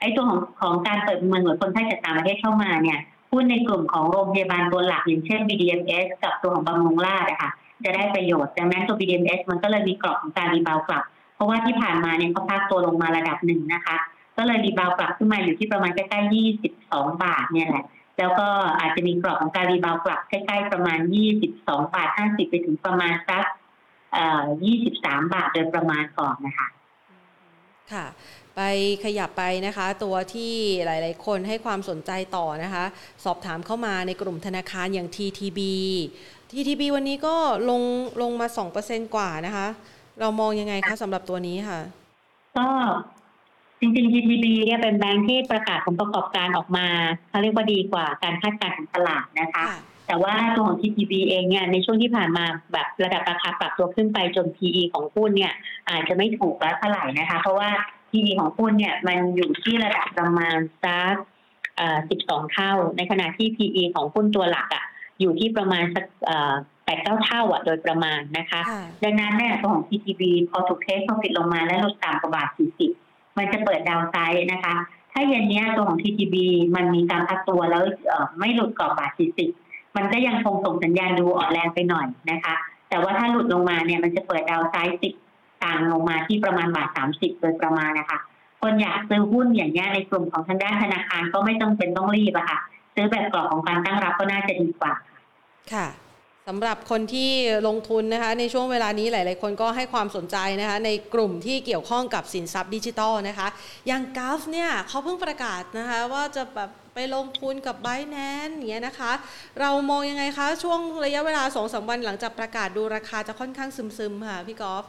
[0.00, 2.98] ไอ้ตัวของของการเปิดเมืองหรือคนไข้จากต่างประเทศเข้ามาเนี่ย
[3.32, 7.50] หุ้นในกลุ่มของโรงพยาบาลตัวหลักอย่างเช่น BDMs กับตัวของบำรุงราชนะคะ
[7.84, 13.96] จะได้ประโยชน์ดังนั้นตัว BDMs มันก็เลยมีกรอบของการรีบาวกลับ เพราะว่าที่ผ่านมาเนี่ยเขาพักตัวลงมาระดับหนึ่งนะคะ
[14.36, 16.32] ก็เลยรีบาวกลับขึ้นมาอยู่ที่ประมาณใกล้ๆ
[16.74, 17.84] 22 บาทเนี่ยแหละ
[18.18, 18.48] แล้วก็
[18.78, 20.98] อาจจะมีกรอบของการรีบาวกลับใกล้ ๆ ประมาณ
[21.44, 23.44] 22 บาท 50 ไปถึงประมาณสัก
[24.12, 24.44] เอ่อ
[24.86, 26.68] 23 บาทโดยประมาณก่อนนะคะ
[27.92, 28.06] ค่ะ
[28.56, 28.60] ไป
[29.04, 30.52] ขยับไปนะคะ ตัวที่
[30.84, 32.84] หลาย ๆ คนให้ความสนใจต่อนะคะ
[33.24, 35.60] สอบถามเข้ามาในกลุ่มธนาคารอย่าง TTB
[36.50, 37.36] TTB วันนี้ก็
[37.70, 37.82] ลง
[38.22, 38.46] ลงมา
[38.80, 39.66] 2%กว่านะคะ
[40.20, 41.80] เรามองยังไงคะสำหรับตัวนี้ค่ะ
[42.58, 42.66] ก็
[43.80, 46.86] จริงๆ GTB เนี่ยเป็นแบงค์ที่ประกาศผลประกอบการออกมา
[47.28, 55.52] เขาเรียกว่าดีกว่าการคาดการณ์ของตลาดนะคะค่ะแต่ว่าตัวของ TTB เองเนี่ยในช่วงที่ผ่านมาแบบระดับราคาปรับตัวขึ้นไปจน PE ของหุ้นเนี่ย
[55.90, 57.68] อาจจะไม่ถูกแล้วเท่าไหร่นะคะ เพราะว่า
[58.10, 61.14] PE ของหุ้นเนี่ยมันอยู่ที่ระดับประมาณสัก
[61.76, 64.84] เอ่อ12เท่า ในขณะที่ PE ของหุ้นตัวหลักอะ
[65.20, 66.54] อยู่ที่ประมาณสักเอ่อ
[66.86, 73.07] 8 9เท่าอะโดยประมาณนะคะค่ะดังนั้นเนี่ยตัวของ TTB พอถูกเทสพอปิดลงมาและลดต่ำกว่าบาท40
[73.38, 74.74] มันจะเปิดดาวไซด์นะคะ
[75.12, 76.36] ถ้าเย็นนี้ตัวของ TTB
[76.76, 77.82] มันมีการพักตัวแล้ว
[78.38, 79.10] ไม่หลุดกรอบบาท
[79.54, 82.54] 40มันก็ยังคงส่งสัญญาณดูอ่อนแรงไปหน่อยนะคะ
[82.88, 85.14] แต่ว่าถ้าหลุดลงมาเนี่ยมันจะเปิดดาวไซด์ติด
[85.64, 88.18] ต่างลงมาที่ประมาณบาท 30 โดยประมาณนะคะ
[88.60, 92.58] คนอยากซื้อหุ้นอย่างนี้ยในกลุ่มของทางด้านธนาคารก็ไม่ต้องเป็นต้องรีบอะค่ะ
[92.94, 94.92] ซื้อแบบกรอบของการตั้งรับก็น่าจะดีกว่า
[95.72, 95.86] ค่ะ
[96.48, 97.30] สำหรับคนที่
[97.68, 103.48] ลงทุนนะคะในช่วงเวลานี้หลาย ๆ คนก็ให้ความสนใจนะคะในกลุ่มที่เกี่ยวข้องกับสินทรัพย์ดิจิทัลนะคะ
[103.88, 109.12] อย่างกราฟเนี่ยเขาเพิ่งประกาศนะคะว่าจะแบบไปลงทุนกับ b บ n a n c e อย่างเงี้ยนะคะ
[109.60, 114.84] เรามองยังไงคะ ช่วงระยะเวลา2อสวันหลังจากประกาศดูราคาจะค่อนข้างซึม ๆ ค่ะ พี่กอล์ฟ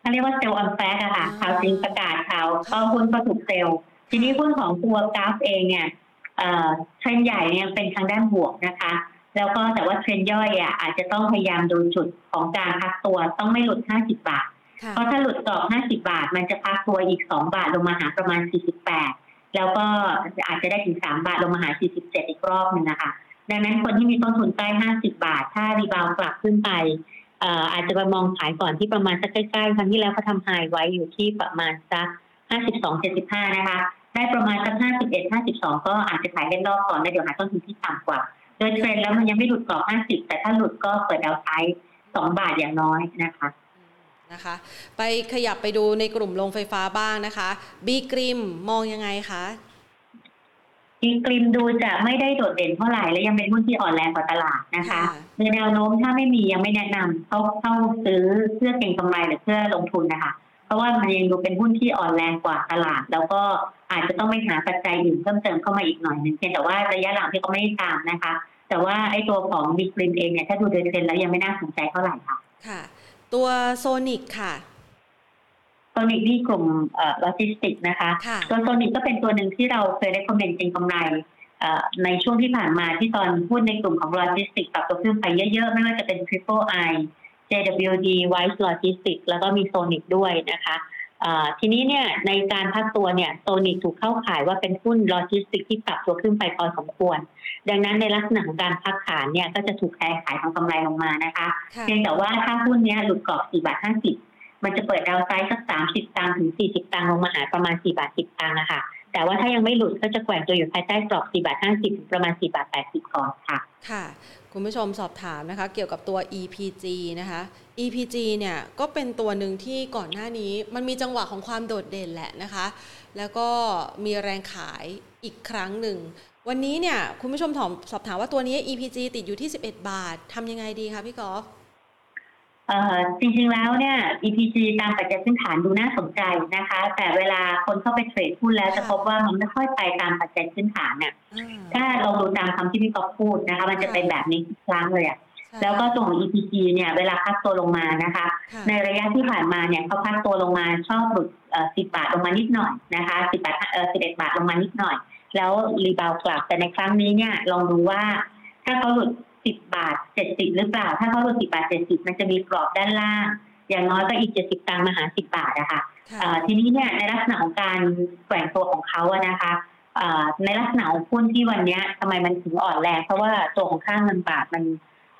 [0.00, 3.76] เขาเรียกว่า sell on fact อะค่ะอ่าข่าวจริงประกาศข่าวก็หุ้นก็ถูก sell
[4.10, 5.86] ทีนี้หุ้นของตัวกราฟเองเนี่ย
[6.36, 6.68] เอ่อ
[6.98, 8.92] เทรนด์ใหญ่เนี่ยเป็นทางด้านบวกนะคะ
[9.38, 14.46] แล้วก็แต่ว่าเทรนด์ย่อยอะอาจจะต้องพยายามดูจุดของการพักตัวต้องไม่หลุด 50 บาท
[14.82, 18.40] ค่ะเพราะถ้าหลุดกรอบ 50 บาท มันจะพักตัวอีก 2 บาทลงมาหาประมาณ
[18.96, 19.84] 48 แล้วก็
[20.48, 21.68] อาจจะได้ถึง 3 บาทลงมาหา
[22.00, 23.10] 47 อีกรอบหนึ่งนะคะ
[23.50, 26.70] ดังนั้นคนที่มีต้นทุนใกล้ 50 บาท ถ้า rebound กลับขึ้นไป
[27.40, 32.06] เอ่ออาจจะไปมองขายก่อนที่ประมาณสักใกล้ๆครั้งที่แล้วเขาทำไฮไว้อยู่ที่ประมาณสัก
[32.82, 33.78] 52.75 นะคะ
[34.14, 34.74] ได้ประมาณสัก
[35.10, 38.20] 51 52 ก็อาจจะขายเล่นรอบก่อนแล้วเดี๋ยวหาต้นทุนที่ต่ำกว่า
[38.58, 43.48] โดยเทรนด์แล้วมันยังไม่หลุดกรอบ 50 แต่ถ้าหลุดก็เปิดดาวไซด์2บาทอย่างน้อยนะคะ
[44.32, 44.54] นะคะ
[44.96, 45.02] ไป
[45.32, 47.48] ขยับไปดูในกลุ่มโรงไฟฟ้าบ้างนะคะ
[47.86, 49.44] บีกริมมองยังไงคะ
[51.02, 57.72] อีกริมดูจะไม่ได้โดดเด่นเท่าไหร่และยังเป็นหุ้นที่อ่อนแรงกว่าตลาดนะคะค่ะในแนวโน้มถ้าไม่มียังไม่แนะนำเข้าเข้า
[58.04, 58.22] ซื้อ
[58.56, 60.32] เพื่อเก็งกำไรหรือเพื่อลงทุนนะคะ
[60.66, 63.42] เพราะว่ามันยังดูเป็นหุ้นที่อ่อนแรงกว่าตลาด แล้วก็
[63.90, 68.32] อาจจะต้องไปหาปัจจัยอื่นเพิ่มเติมเข้ามาอีกหน่อยหนึงเพียงแต่ว่าระยะหลังที่เขาไม่ได้ตามนะคะ
[68.68, 72.36] แต่ว่าไอ้ตัวของ BGRIM เองเนี่ยถ้าดูโดยเทรนด์แล้วยังไม่น่าสนใจเท่าไหร่ค่ะ
[72.66, 72.80] ค่ะ
[73.34, 74.54] ตัว SONIC ค่ะ
[75.92, 76.64] SONIC นี่กลุ่ม
[76.96, 80.96] เอ่อโลจิสติกนะคะค่ะตัว SONIC ก็เป็นตัวหนึ่งที่เราเคยได้ comment เก็งกำไร
[81.60, 86.90] เอ่อในช่วงที่ผ่านมาที่ตอนหุ้นในกลุ่มของโลจิสติกปรับตัวขึ้นไปเยอะๆ ไม่ว่าจะเป็น Triple I
[87.50, 90.97] JWD Wise Logistics แล้วก็มีโซนิกด้วยนะคะเอ่อ
[91.58, 97.18] ทีนี้เนี่ยในการพักตัวเนี่ยโซนิกถูกเข้าข่ายว่าเป็นหุ้นโลจิสติกที่ปรับตัวขึ้นไปพอสมควร
[97.68, 103.78] ดังนั้นในลักษณะของการพักฐานเนี่ยก็จะถูกแพ้ขายทางกำไรลงมานะคะค่ะเพียงแต่ว่าถ้าหุ้นเนี้ยหลุดกรอบ4บาท
[104.20, 108.80] 50 มันจะเปิดดาวไซด์สัก 30 ตังค์ถึง 40 ตังค์ลงมาหาประมาณ 4 บาท 10 ตังค์นะคะ
[109.12, 113.58] แต่ว่าถ้ายังไม่หลุดก็จะแกว่งตัวอยู่ภายใต้กรอบ 4 บาท 50 ถึงประมาณ 4 บาท 80 ก่อนค่ะ
[113.90, 114.04] ค่ะ
[114.52, 116.84] คุณผู้ชมสอบถามนะคะ เกี่ยวกับตัว EPG
[117.20, 117.40] นะคะ
[117.84, 122.66] EPG เนี่ยก็เป็นตัวหนึ่งที่ก่อนหน้านี้มันมีจังหวะของความโดดเด่นแหละนะคะ
[123.16, 123.48] แล้วก็
[124.04, 124.84] มีแรงขาย
[125.24, 125.98] อีกครั้งหนึ่ง
[126.48, 131.44] วันนี้เนี่ยคุณผู้ชมถามสอบถามว่าตัวนี้ EPG ติดอยู่ที่ 11 บาททำยังไงดีคะพี่กอล์ฟ
[133.20, 136.20] จริงๆ แล้วเนี่ย EPG ตามปัจจัยพื้นฐานดูน่าสนใจ
[136.56, 154.96] นะคะ แต่เวลาคนเข้าไปเทรดหุ้นแล้วจะพบว่ามันไม่ค่อยไปตามปัจจัยพื้นฐานน่ะอ่าถ้าเราดูตามคำที่พี่ก๊อฟพูดนะคะ มันจะเป็นแบบนี้ทุกครั้งเลยอะใช่แล้วก็ตัวของ EPG เนี่ยเวลาพักตัวลงมานะคะค่ะในระยะที่ผ่านมาเนี่ยเขาพักตัวลงมาชอบหลุดเอ่อ10บาทลงมานิดหน่อยนะคะ10บาทเอ่อ11บาทลงมานิดหน่อย
[155.36, 155.52] แล้ว
[155.84, 158.02] rebound กลับแต่ในครั้งนี้เนี่ยลองดูว่า
[158.64, 159.10] ถ้าเขาหลุด
[159.44, 163.26] 10บาท70หรือเปล่า ถ้าเขาหลุด10บาท70มันจะมีกรอบด้านล่าง
[163.68, 165.80] อย่างน้อยก็อีก70ตังค์มาหา10บาทอะค่ะ
[166.10, 167.80] ค่ะเอ่อทีนี้เนี่ยในลักษณะของการ
[168.26, 169.52] แกว่งตัวของเขาอะนะคะ
[169.96, 174.64] เอ่อในลักษณะของหุ้นที่วันเนี้ยทำไมมันถึงอ่อนแรงเพราะว่าตัวของค่าเงินบาทมัน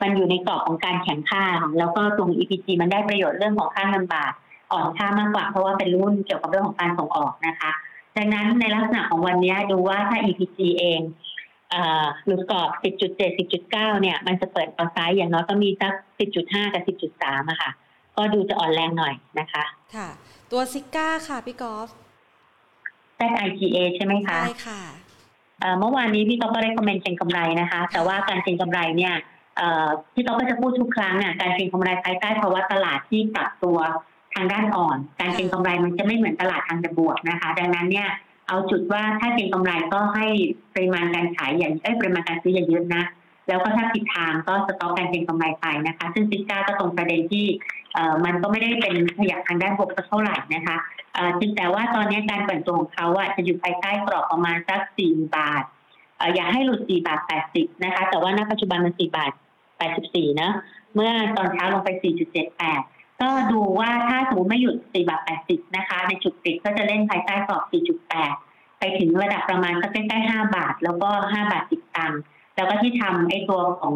[0.02, 4.32] มันอยู่ในกรอบของการแข่งค่าค่ะแล้วก็ตัวของ EPG มันได้ประโยชน์เรื่องของค่าเงินบาท
[4.72, 7.70] อ่อนค่ามากกว่า เพราะว่าเป็นรุ่นเกี่ยวกับเรื่องของการส่งออกนะคะ
[8.16, 11.27] ดังนั้นในลักษณะของวันเนี้ยดูว่าถ้า EPG เองเอ่อ
[12.26, 15.92] หลุดกรอบ 10.7 10.9 เนี่ย มันจะเปิดเอาไซด์อย่างน้อยก็มีสัก
[16.34, 16.82] 10.5 กับ
[17.20, 17.70] 10.3อะค่ะ
[18.16, 19.64] ก็ดูจะอ่อนแรงหน่อยนะคะ
[19.94, 20.08] ค่ะ
[20.50, 21.88] ตัวซิก้าค่ะ พี่กอล์ฟ
[23.18, 24.82] ZIGA ใช่ไหมคะ ใช่ค่ะ
[25.60, 29.14] เอ่อเมื่อวานนี้พี่ก๊อฟก็ได้คอมเมนต์เก็งกำไรนะคะ แต่ว่าการเก็งกำไรเนี่ย
[29.56, 33.78] เอ่อพี่ก๊อฟก็จะพูดทุกครั้งอะการเก็งกำไรภายใต้ภาวะตลาดที่ปรับตัว
[34.34, 38.08] ทางด้านอ่อน การเก็งกำไรมันจะไม่เหมือนตลาดทางจะบวกนะคะ ดังนั้นเนี่ย
[38.48, 40.26] เอาจุดว่าถ้าเก็งกำไรก็ให้
[40.74, 43.02] ปริมาณการขายอย่างเอ้ปริมาณการซื้ออย่าเยอะนะ
[43.48, 47.46] แล้วก็ถ้าผิดทางก็สต็อปการเก็งกำไรไปนะคะ ซึ่งซิก้าก็ตรงประเด็นที่
[47.94, 50.76] เอ่อมันก็ไม่ได้เป็นขยับทางด้านบวกเท่าไหร่นะคะ
[51.14, 55.62] เอ่อจึงแต่ว่าตอนนี้การเปิดตัวของเขาอะจะอยู่ภายใต้กรอบประมาณสักสี่บาท
[56.16, 59.32] เอ่ออย่าให้หลุดสี่บาทแปดสิบนะคะ แต่ว่าณปัจจุบันมันสี่บาท
[59.78, 60.50] แปดสิบสี่นะ
[60.94, 62.82] เมื่อตอนเช้าลงไปสี่จุดเจ็ดแปด
[63.20, 68.34] ก็ดูว่าถ้าสมมติไม่หยุดสี่บาทแปดสิบนะคะ ในจุดติดก็จะเล่นภายใต้กรอบสี่จุดแปด
[68.78, 72.20] ไปถึงระดับประมาณสักใกล้ๆห้าบาท แล้วก็ห้าบาทสิบตังค์
[72.56, 73.94] แล้วก็ที่ทำไอ้ตัวของ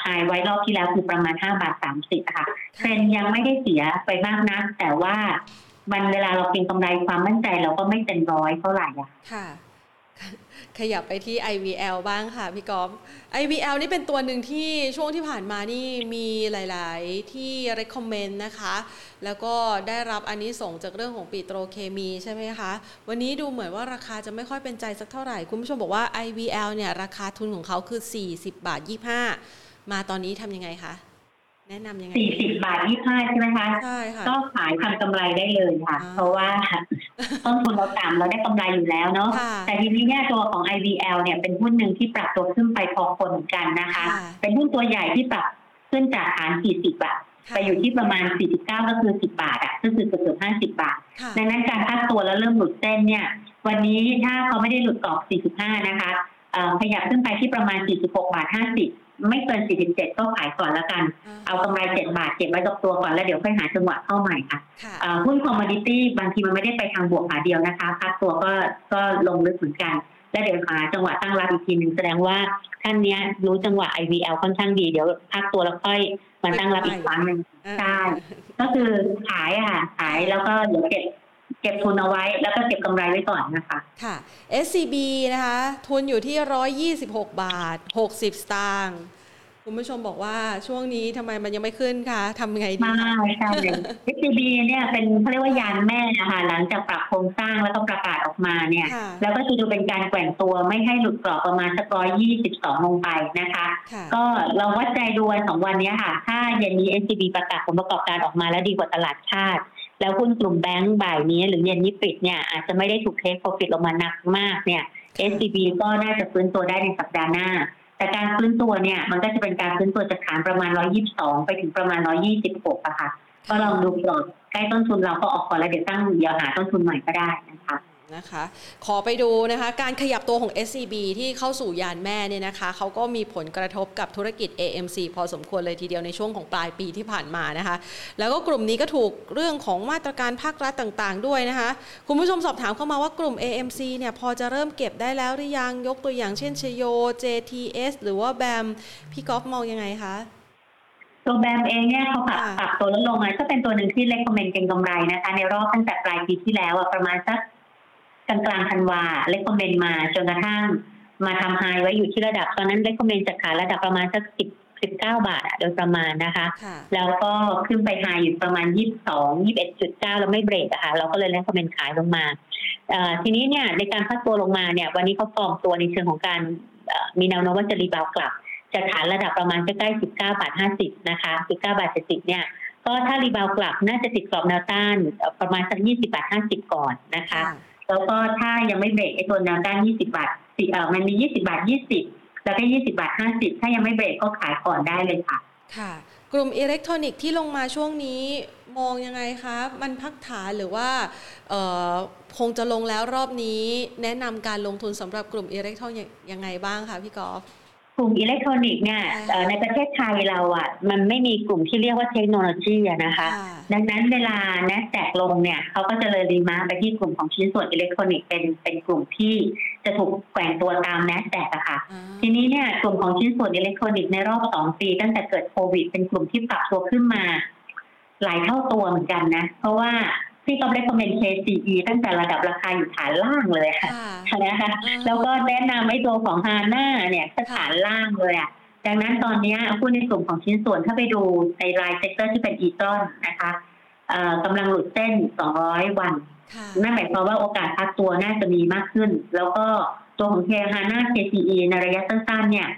[0.00, 1.74] ไฮไว้รอบที่แล้วคือประมาณ 5 บาท
[2.04, 5.16] 30 ค่ะเทรนยังไม่ได้เสียไปมากนักแต่ว่า
[5.92, 9.46] มันเวลาเราเก็งกำไรความมั่นใจเราก็ไม่เต็มร้อยเท่าไหร่อะค่ะ
[10.78, 12.90] ขยับไปที่ IVL บ้างค่ะพี่กอฟ
[13.42, 18.74] IVL นี่เป็นตัวหนึ่งที่ช่วงที่ผ่านมานี่มีหลาย ๆ ที่ recommend นะคะ
[19.24, 19.54] แล้วก็
[19.88, 22.72] ได้รับอันนี้ส่งจากเรื่องของปิโตรเคมีใช่ไหมคะ
[23.08, 28.00] วันนี้ดูเหมือนว่าราคาจะไม่ค่อยเป็นใจสักเท่าไหร่ คุณผู้ชมบอกว่า IVL เนี่ยราคาทุนของเขาคือ
[28.32, 28.80] 40 บาท
[29.34, 30.94] 25 มาตอนนี้ทำยังไงคะ
[31.68, 36.48] แนะนำยังไงสี่สิบบาทยี่ห้าใช่ไหมคะใช่ค่ะก็ขายทำกำไรได้เลยค่ะอ่าเพราะว่า
[37.44, 45.44] ต้นทุนเราต่ำเราได้กำไรอยู่แล้วเนาะค่ะแต่ทีนี้เนี่ยตัวของ IVL เนี่ยเป็นหุ้นหนึ่งที่ปรับตัวขึ้นไปพอคนเหมือนกันนะคะค่ะเป็นหุ้นตัวใหญ่ที่ปรับ
[45.90, 48.24] ขึ้นจากฐาน40บาทค่ะไปอยู่ที่ประมาณ
[48.56, 53.24] 49 ก็คือ 10 บาทอะก็คือเกือบๆ50 บาทค่ะดังนั้นการพักตัวแล้วเริ่มหลุดเส้นเนี่ย
[53.66, 55.20] วันนี้ถ้าเขาไม่ได้หลุดกรอบ
[55.60, 56.10] 45 นะคะ
[56.52, 59.60] เอ่อขยับขึ้นไปที่ประมาณ 46 บาท 50 ไม่เกิน
[59.90, 61.02] 47 ก็ขายก่อนแล้วกัน
[61.46, 68.50] เอากำไร 7 บาทเก็บไว้กับตัวก่อนแล้วเดี๋ยวค่อยหาจังหวะเข้าใหม่ค่ะค่ะเอ่อหุ้นคอมมดิตี้บางทีมันไม่ได้ไปทางบวกขาเดียวนะคะพักตัวก็
[68.92, 69.94] ก็ลงลึกเหมือนกัน
[70.32, 72.36] แล้วเดี๋ยวหาจังหวะตั้งรับอีกทีหนึ่งแสดงว่า
[72.82, 76.00] ท่านเนี้ยรู้จังหวะ IVL ค่อนข้างดีเดี๋ยวพักตัวแล้วค่อย
[76.42, 77.38] มาตั้งรับอีกครั้งหนึ่ง
[77.78, 77.96] ใช่
[78.60, 78.90] ก็คือ
[79.28, 84.14] ขายอะค่ะขายแล้วก็เดี๋ยวเก็บเก็บทุนเอาไว้ แล้วก็เก็บกำไรไว้ก่อนนะคะ ค่ะ
[84.64, 84.94] SCB
[85.32, 85.58] นะคะ
[85.88, 89.02] ทุนอยู่ที่ 126 บาท 60 สตางค์
[89.68, 90.36] คุณผู้ชมบอกว่า
[90.66, 93.48] ช่วงนี้ทำไมมันยังไม่ขึ้นคะทำยังไงดีมาคะใช่
[94.14, 103.08] SCB เนี่ยเป็นเขาเรียกว่ายานแม่นะคะหลังจากปรับโครงสร้างแล้วก็ประกาศออกมาเนี่ยค่ะแล้วก็จะดูเป็นการแกว่งตัวไม่ให้หลุดกรอบประมาณสักร้อยยี่สิบสองลงไป
[103.40, 104.22] นะคะค่ะก็
[104.56, 109.62] เราวัดใจดูวันสองวันเนี้ยค่ะ ถ้าเย็นนี้ SCB ประกาศผลประกอบการออกมาแล้วดีกว่าตลาดชาติ
[110.00, 114.82] แล้วหุ้นกลุ่มแบงก์บ่ายนี้หรือเย็นนี้ปิดเนี่ยอาจจะไม่ได้ถูกเทคโปรฟิตลงมาหนักมากเนี่ย
[115.30, 117.48] SCB ก็น่าจะฟื้นตัวได้ในสัปดาห์หน้า
[117.96, 120.70] แต่การฟื้นตัวเนี่ยมันก็จะเป็นการฟื้นตัวจากฐานประมาณ
[121.08, 122.00] 122 ไปถึงประมาณ
[122.42, 123.08] 126อะค่ะ
[123.48, 124.22] ก็ลองดูกรอบ
[124.52, 127.76] ใกล้ต้นทุนเราก็ออกก่อนแล้วเดี๋ยวตั้งเดี๋ยวหาต้นทุนใหม่ก็ได้นะคะ
[128.14, 128.44] นะคะ
[128.86, 137.76] ขอไปดูนะคะการขยับตัวของ SCB ที่เข้าสู่ยานแม่เนี่ยนะคะเขาก็มีผลกระทบกับธุรกิจ AMC พอสมควรเลยทีเดียวในช่วงของปลายปีที่ผ่านมานะคะ
[138.18, 141.70] แล้วก็กลุ่มนี้ก็ถูกเรื่องของมาตรการภาครัฐต่างๆ ด้วยนะคะ
[142.08, 146.82] คุณผู้ชมสอบถามเข้ามาว่ากลุ่ม AMC เนี่ยพอจะเริ่มเก็บได้แล้วหรือยังยกตัวอย่างเช่นชโย
[147.22, 148.66] JTS หรือว่าแบม
[149.12, 150.16] พี่ก๊อฟมองยังไงคะ
[151.26, 157.38] ตัวแบมเองเนี่ยเขาปรับค่ะปรับตัวลดลงนะก็เป็นตัวหนึ่งที่เล c คอมเมนต์เก็งกำไรนะคะ ในรอบตั้งแต่ปลายปีที่แล้วอะประมาณสัก
[158.28, 160.62] กลางกลางๆธันวาเล c คอมเมนต์มาจนกระทั่ง
[161.26, 164.48] มาทำไฮไว้อยู่ที่ระดับ ตอนนั้นเล c คอมเมนต์จากขาระดับประมาณสักสิบ
[164.82, 167.32] สิบเก้าบาทอะโดยประมาณนะคะค่ะแล้วก็
[167.66, 172.24] ขึ้นไป high อยู่ประมาณยี่สิบสองยี่สิบเอ็ดจุดเก้าแล้วไม่เบรกอะค่ะ เราก็เลยเล c คอมเมนต์ขายลงมา
[172.90, 176.40] เอ่อทีนี้เนี่ยในการพักตัวลงมาเนี่ย วันนี้เขาฟอร์มตัวในเชิงของการ
[176.88, 178.32] เอ่อมีแนวโน้มว่าจะ rebound กลับ
[178.74, 182.44] จากฐานระดับประมาณใกล้ๆ19บาท50 นะคะ 19บาท70เนี่ย
[182.86, 187.40] ก็ถ้า rebound กลับน่าจะติดกรอบแนวต้านเอ่อประมาณสัก20บาท50 ก่อนนะคะ
[187.88, 191.60] แล้วก็ถ้ายังไม่เบรกไอ้ตัวแนวต้าน20 บาทสิเออมันมี 20 บาท
[192.02, 195.38] 20 แล้วก็ 20 บาท 50 ถ้ายังไม่เบรกก็ขายก่อนได้เลยค่ะ
[195.76, 195.92] ค่ะ
[196.32, 198.22] กลุ่มอิเล็กทรอนิกส์ที่ลงมาช่วงนี้
[198.78, 200.88] มองยังไงคะ มันพักฐานหรือว่า
[201.48, 201.60] เอ่
[201.90, 201.92] อ
[202.38, 203.62] คงจะลงแล้วรอบนี้
[204.02, 207.40] แนะนำการลงทุนสำหรับกลุ่มอิเล็กทรอนิกส์ยังไงบ้างคะพี่กอล์ฟ
[207.96, 214.36] กลุ่มอิเล็กทรอนิกส์เนี่ยค่ะเอ่อในประเทศไทยเราอะมันไม่มีกลุ่มที่เรียกว่าเทคโนโลยีอะนะคะค่ะดังนั้นเวลา
[214.70, 219.34] n a s d a q ลงเนี่ยเขาก็จะเลย remark ไปที่กลุ่มของชิ้นส่วนอิเล็กทรอนิกส์เป็นเป็นกลุ่มที่
[219.84, 227.24] จะถูกแกว่งตัวตาม n a s d a q อะค่ะอ่าทีนี้เนี่ยกลุ่มของชิ้นส่วนอิเล็กทรอนิกส์ในรอบสองปี ตั้งแต่เกิดโควิด เป็นกลุ่มที่ปรับตัวขึ้นมา
[228.24, 229.92] หลายเท่าตัวเหมือนกันนะ เพราะว่า
[230.46, 233.90] พี่ก็ได้ comment KCE ตั้งแต่ระดับราคาอยู่ฐานล่างเลยค่ะ
[234.28, 238.50] ค่ะนะคะอ่าแล้วก็แนะนำไอ้ตัวของ HANA เนี่ยก็ฐานล่างเลยอะ
[238.86, 241.22] ดังนั้นตอนเนี้ยหุ้นในกลุ่มของชิ้นส่วนถ้าไปดู
[241.58, 243.50] ในราย sector ที่เป็น ETRON นะคะ
[244.08, 245.12] เอ่อกำลังหลุดเส้น
[245.54, 246.12] 200 วัน
[246.54, 249.66] ค่ะนั่นหมายความว่าโอกาสพักตัวน่าจะมีมากขึ้น แล้วก็
[250.18, 252.68] ตัวของเทฮาน่า KCE ในระยะสั้นๆเนี่ย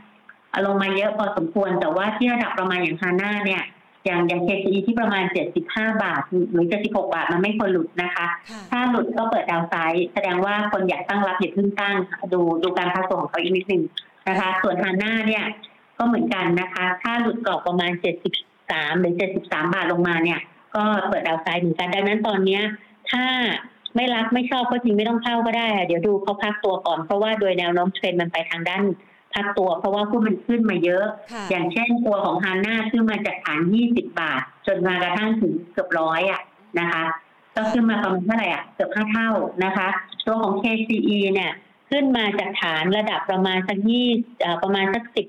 [0.66, 3.62] ลงมาเยอะพอสมควรแต่ว่าที่ระดับประมาณอย่างฮาน่าเนี่ย
[4.05, 5.25] อย่างอย่าง KCE ที่ประมาณ
[5.63, 6.23] 75 บาท
[6.53, 11.97] หรือ 76 บาท มันไม่ควรหลุดนะคะค่ะถ้าหลุดก็เปิดดาวไซด์แสดงว่าคนอยากตั้งรับอย่าเพิ่งตั้ง
[12.33, 13.83] ดูดูการพักตัวของเขาอีกนิดนึง
[14.29, 15.45] นะคะ ส่วนฮาน่าเนี่ย
[15.99, 17.93] ก็เหมือนกันนะคะ ถ้าหลุดกรอบประมาณ
[18.47, 20.41] 73 หรือ 73 บาทลงมาเนี่ย
[20.77, 22.63] ก็เปิดดาวไซด์เหมือนกัน ดังนั้นตอนเนี้ย
[23.11, 23.25] ถ้า
[23.97, 28.85] ไม่รักไม่ชอบก็จริงไม่ต้องเข้าก็ได้ เดี๋ยวดูเขาพักตัวก่อนเพราะว่าโดยแนวโน้มเทรนมันไปทางด้าน
[29.39, 31.05] พักตัวเพราะว่าหุ้นมันขึ้นมาเยอะ
[31.51, 33.61] อย่างเช่นตัวของฮาน่าขึ้นมาจากฐาน
[33.91, 36.43] 20 บาท จนมากระทั่งถึงเกือบร้อยอะ
[36.78, 37.03] นะคะ
[37.55, 39.30] ก็ขึ้นมาประมาณเท่าไหร่อะเกือบห้าเท่า
[39.64, 39.89] นะคะ
[40.26, 41.53] ตัวของ KCE เนี่ย
[41.91, 44.09] ขึ้นมาจากฐานระดับประมาณสักยี่
[44.62, 45.26] ประมาณสักสิบ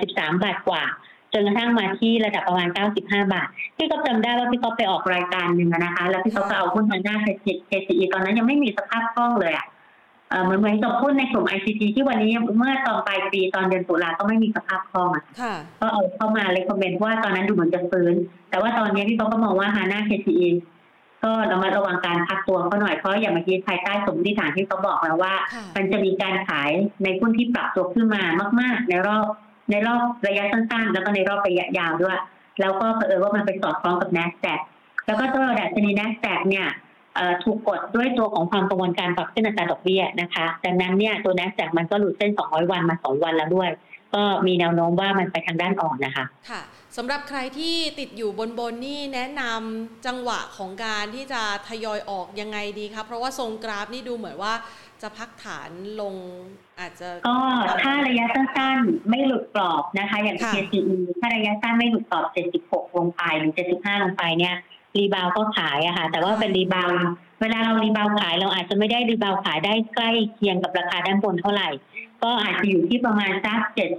[0.00, 0.84] สิบสามบาทกว่า
[1.32, 3.00] จนกระทั่งมาที่ระดับประมาณ 95
[3.32, 7.18] บาท พี่ก็จำได้ว่าพี่ก็ไปออกรายการหนึ่งนะคะ แล้วพี่ก็เอาหุ้นทางด้าน
[7.70, 9.66] KCE ตอนนั้นยังไม่มีสภาพคล่องเลยอะ
[10.42, 15.24] เหมือนเหมือนกับหุ้นในกลุ่ม ICT ที่วันนี้เมื่อตอนปลายปีตอนเดือนตุลาก็ไม่มีสภาพคล่องอะ
[15.80, 18.14] ก็เอาเข้ามาเลยคอมเมนต์ว่าตอนนั้นดูเหมือนจะฟื้น
[18.50, 20.48] แต่ว่าตอนนี้พี่ก็มองว่าฮาน่า KCE
[21.24, 25.34] ก็เรามาระวังการพักตัวเขาหน่อยเพราะอย่างเมื่อกี้ภายใต้สมมติฐานที่เขาบอกแล้วว่า
[25.76, 26.70] มันจะมีการขาย
[27.02, 28.22] ในหุ้นที่ปรับตัวขึ้นมา
[28.60, 29.24] มาก ๆ ในรอบ
[29.70, 32.18] ในรอบระยะสั้นๆ แล้วก็ในรอบระยะยาวด้วย
[32.60, 34.60] แล้วก็เผอิญว่ามันไปสอดคล้องกับ n a s d a q
[35.06, 36.66] แล้วก็ตัวดัชนี n a s d a q เนี่ย
[37.44, 43.70] ถูกกดด้วยตัวของความกังวลการปรับขึ้นอัตราดอกเบี้ยนะคะดังนั้นเนี่ยตัว n a s d a q มันก็หลุดเส้น 200 วันมา 2 วันแล้วด้วย
[44.14, 46.62] ก็มีแนวโน้มว่ามันไปทางด้านอ่อนนะคะค่ะ
[46.96, 54.54] สำหรับใครที่ติดอยู่บนบนนี่แนะนำจังหวะของการที่จะทยอยออกยังไงดีครับเพราะว่าทรงกราฟนี่ดูเหมือนว่า
[55.02, 56.14] จะพักฐานลง
[56.80, 57.36] อาจจะก็
[57.82, 62.26] ถ้าระยะสั้นๆ ไม่หลุดกรอบนะคะ อย่าง KCE ถ้าระยะสั้นไม่หลุดกรอบ
[62.62, 64.56] 76 ลงไปหรือ 75 ลงไปเนี่ย
[64.98, 66.88] rebound ก็ขายอะค่ะ แต่ว่าเป็น rebound
[67.40, 71.68] เวลาเรา rebound ขายเราอาจจะไม่ได้ rebound ขายได้ใกล้เคียงกับราคาด้านบนเท่าไหร่
[72.22, 73.90] ก็อาจจะอยู่ที่ประมาณสักเจ็ด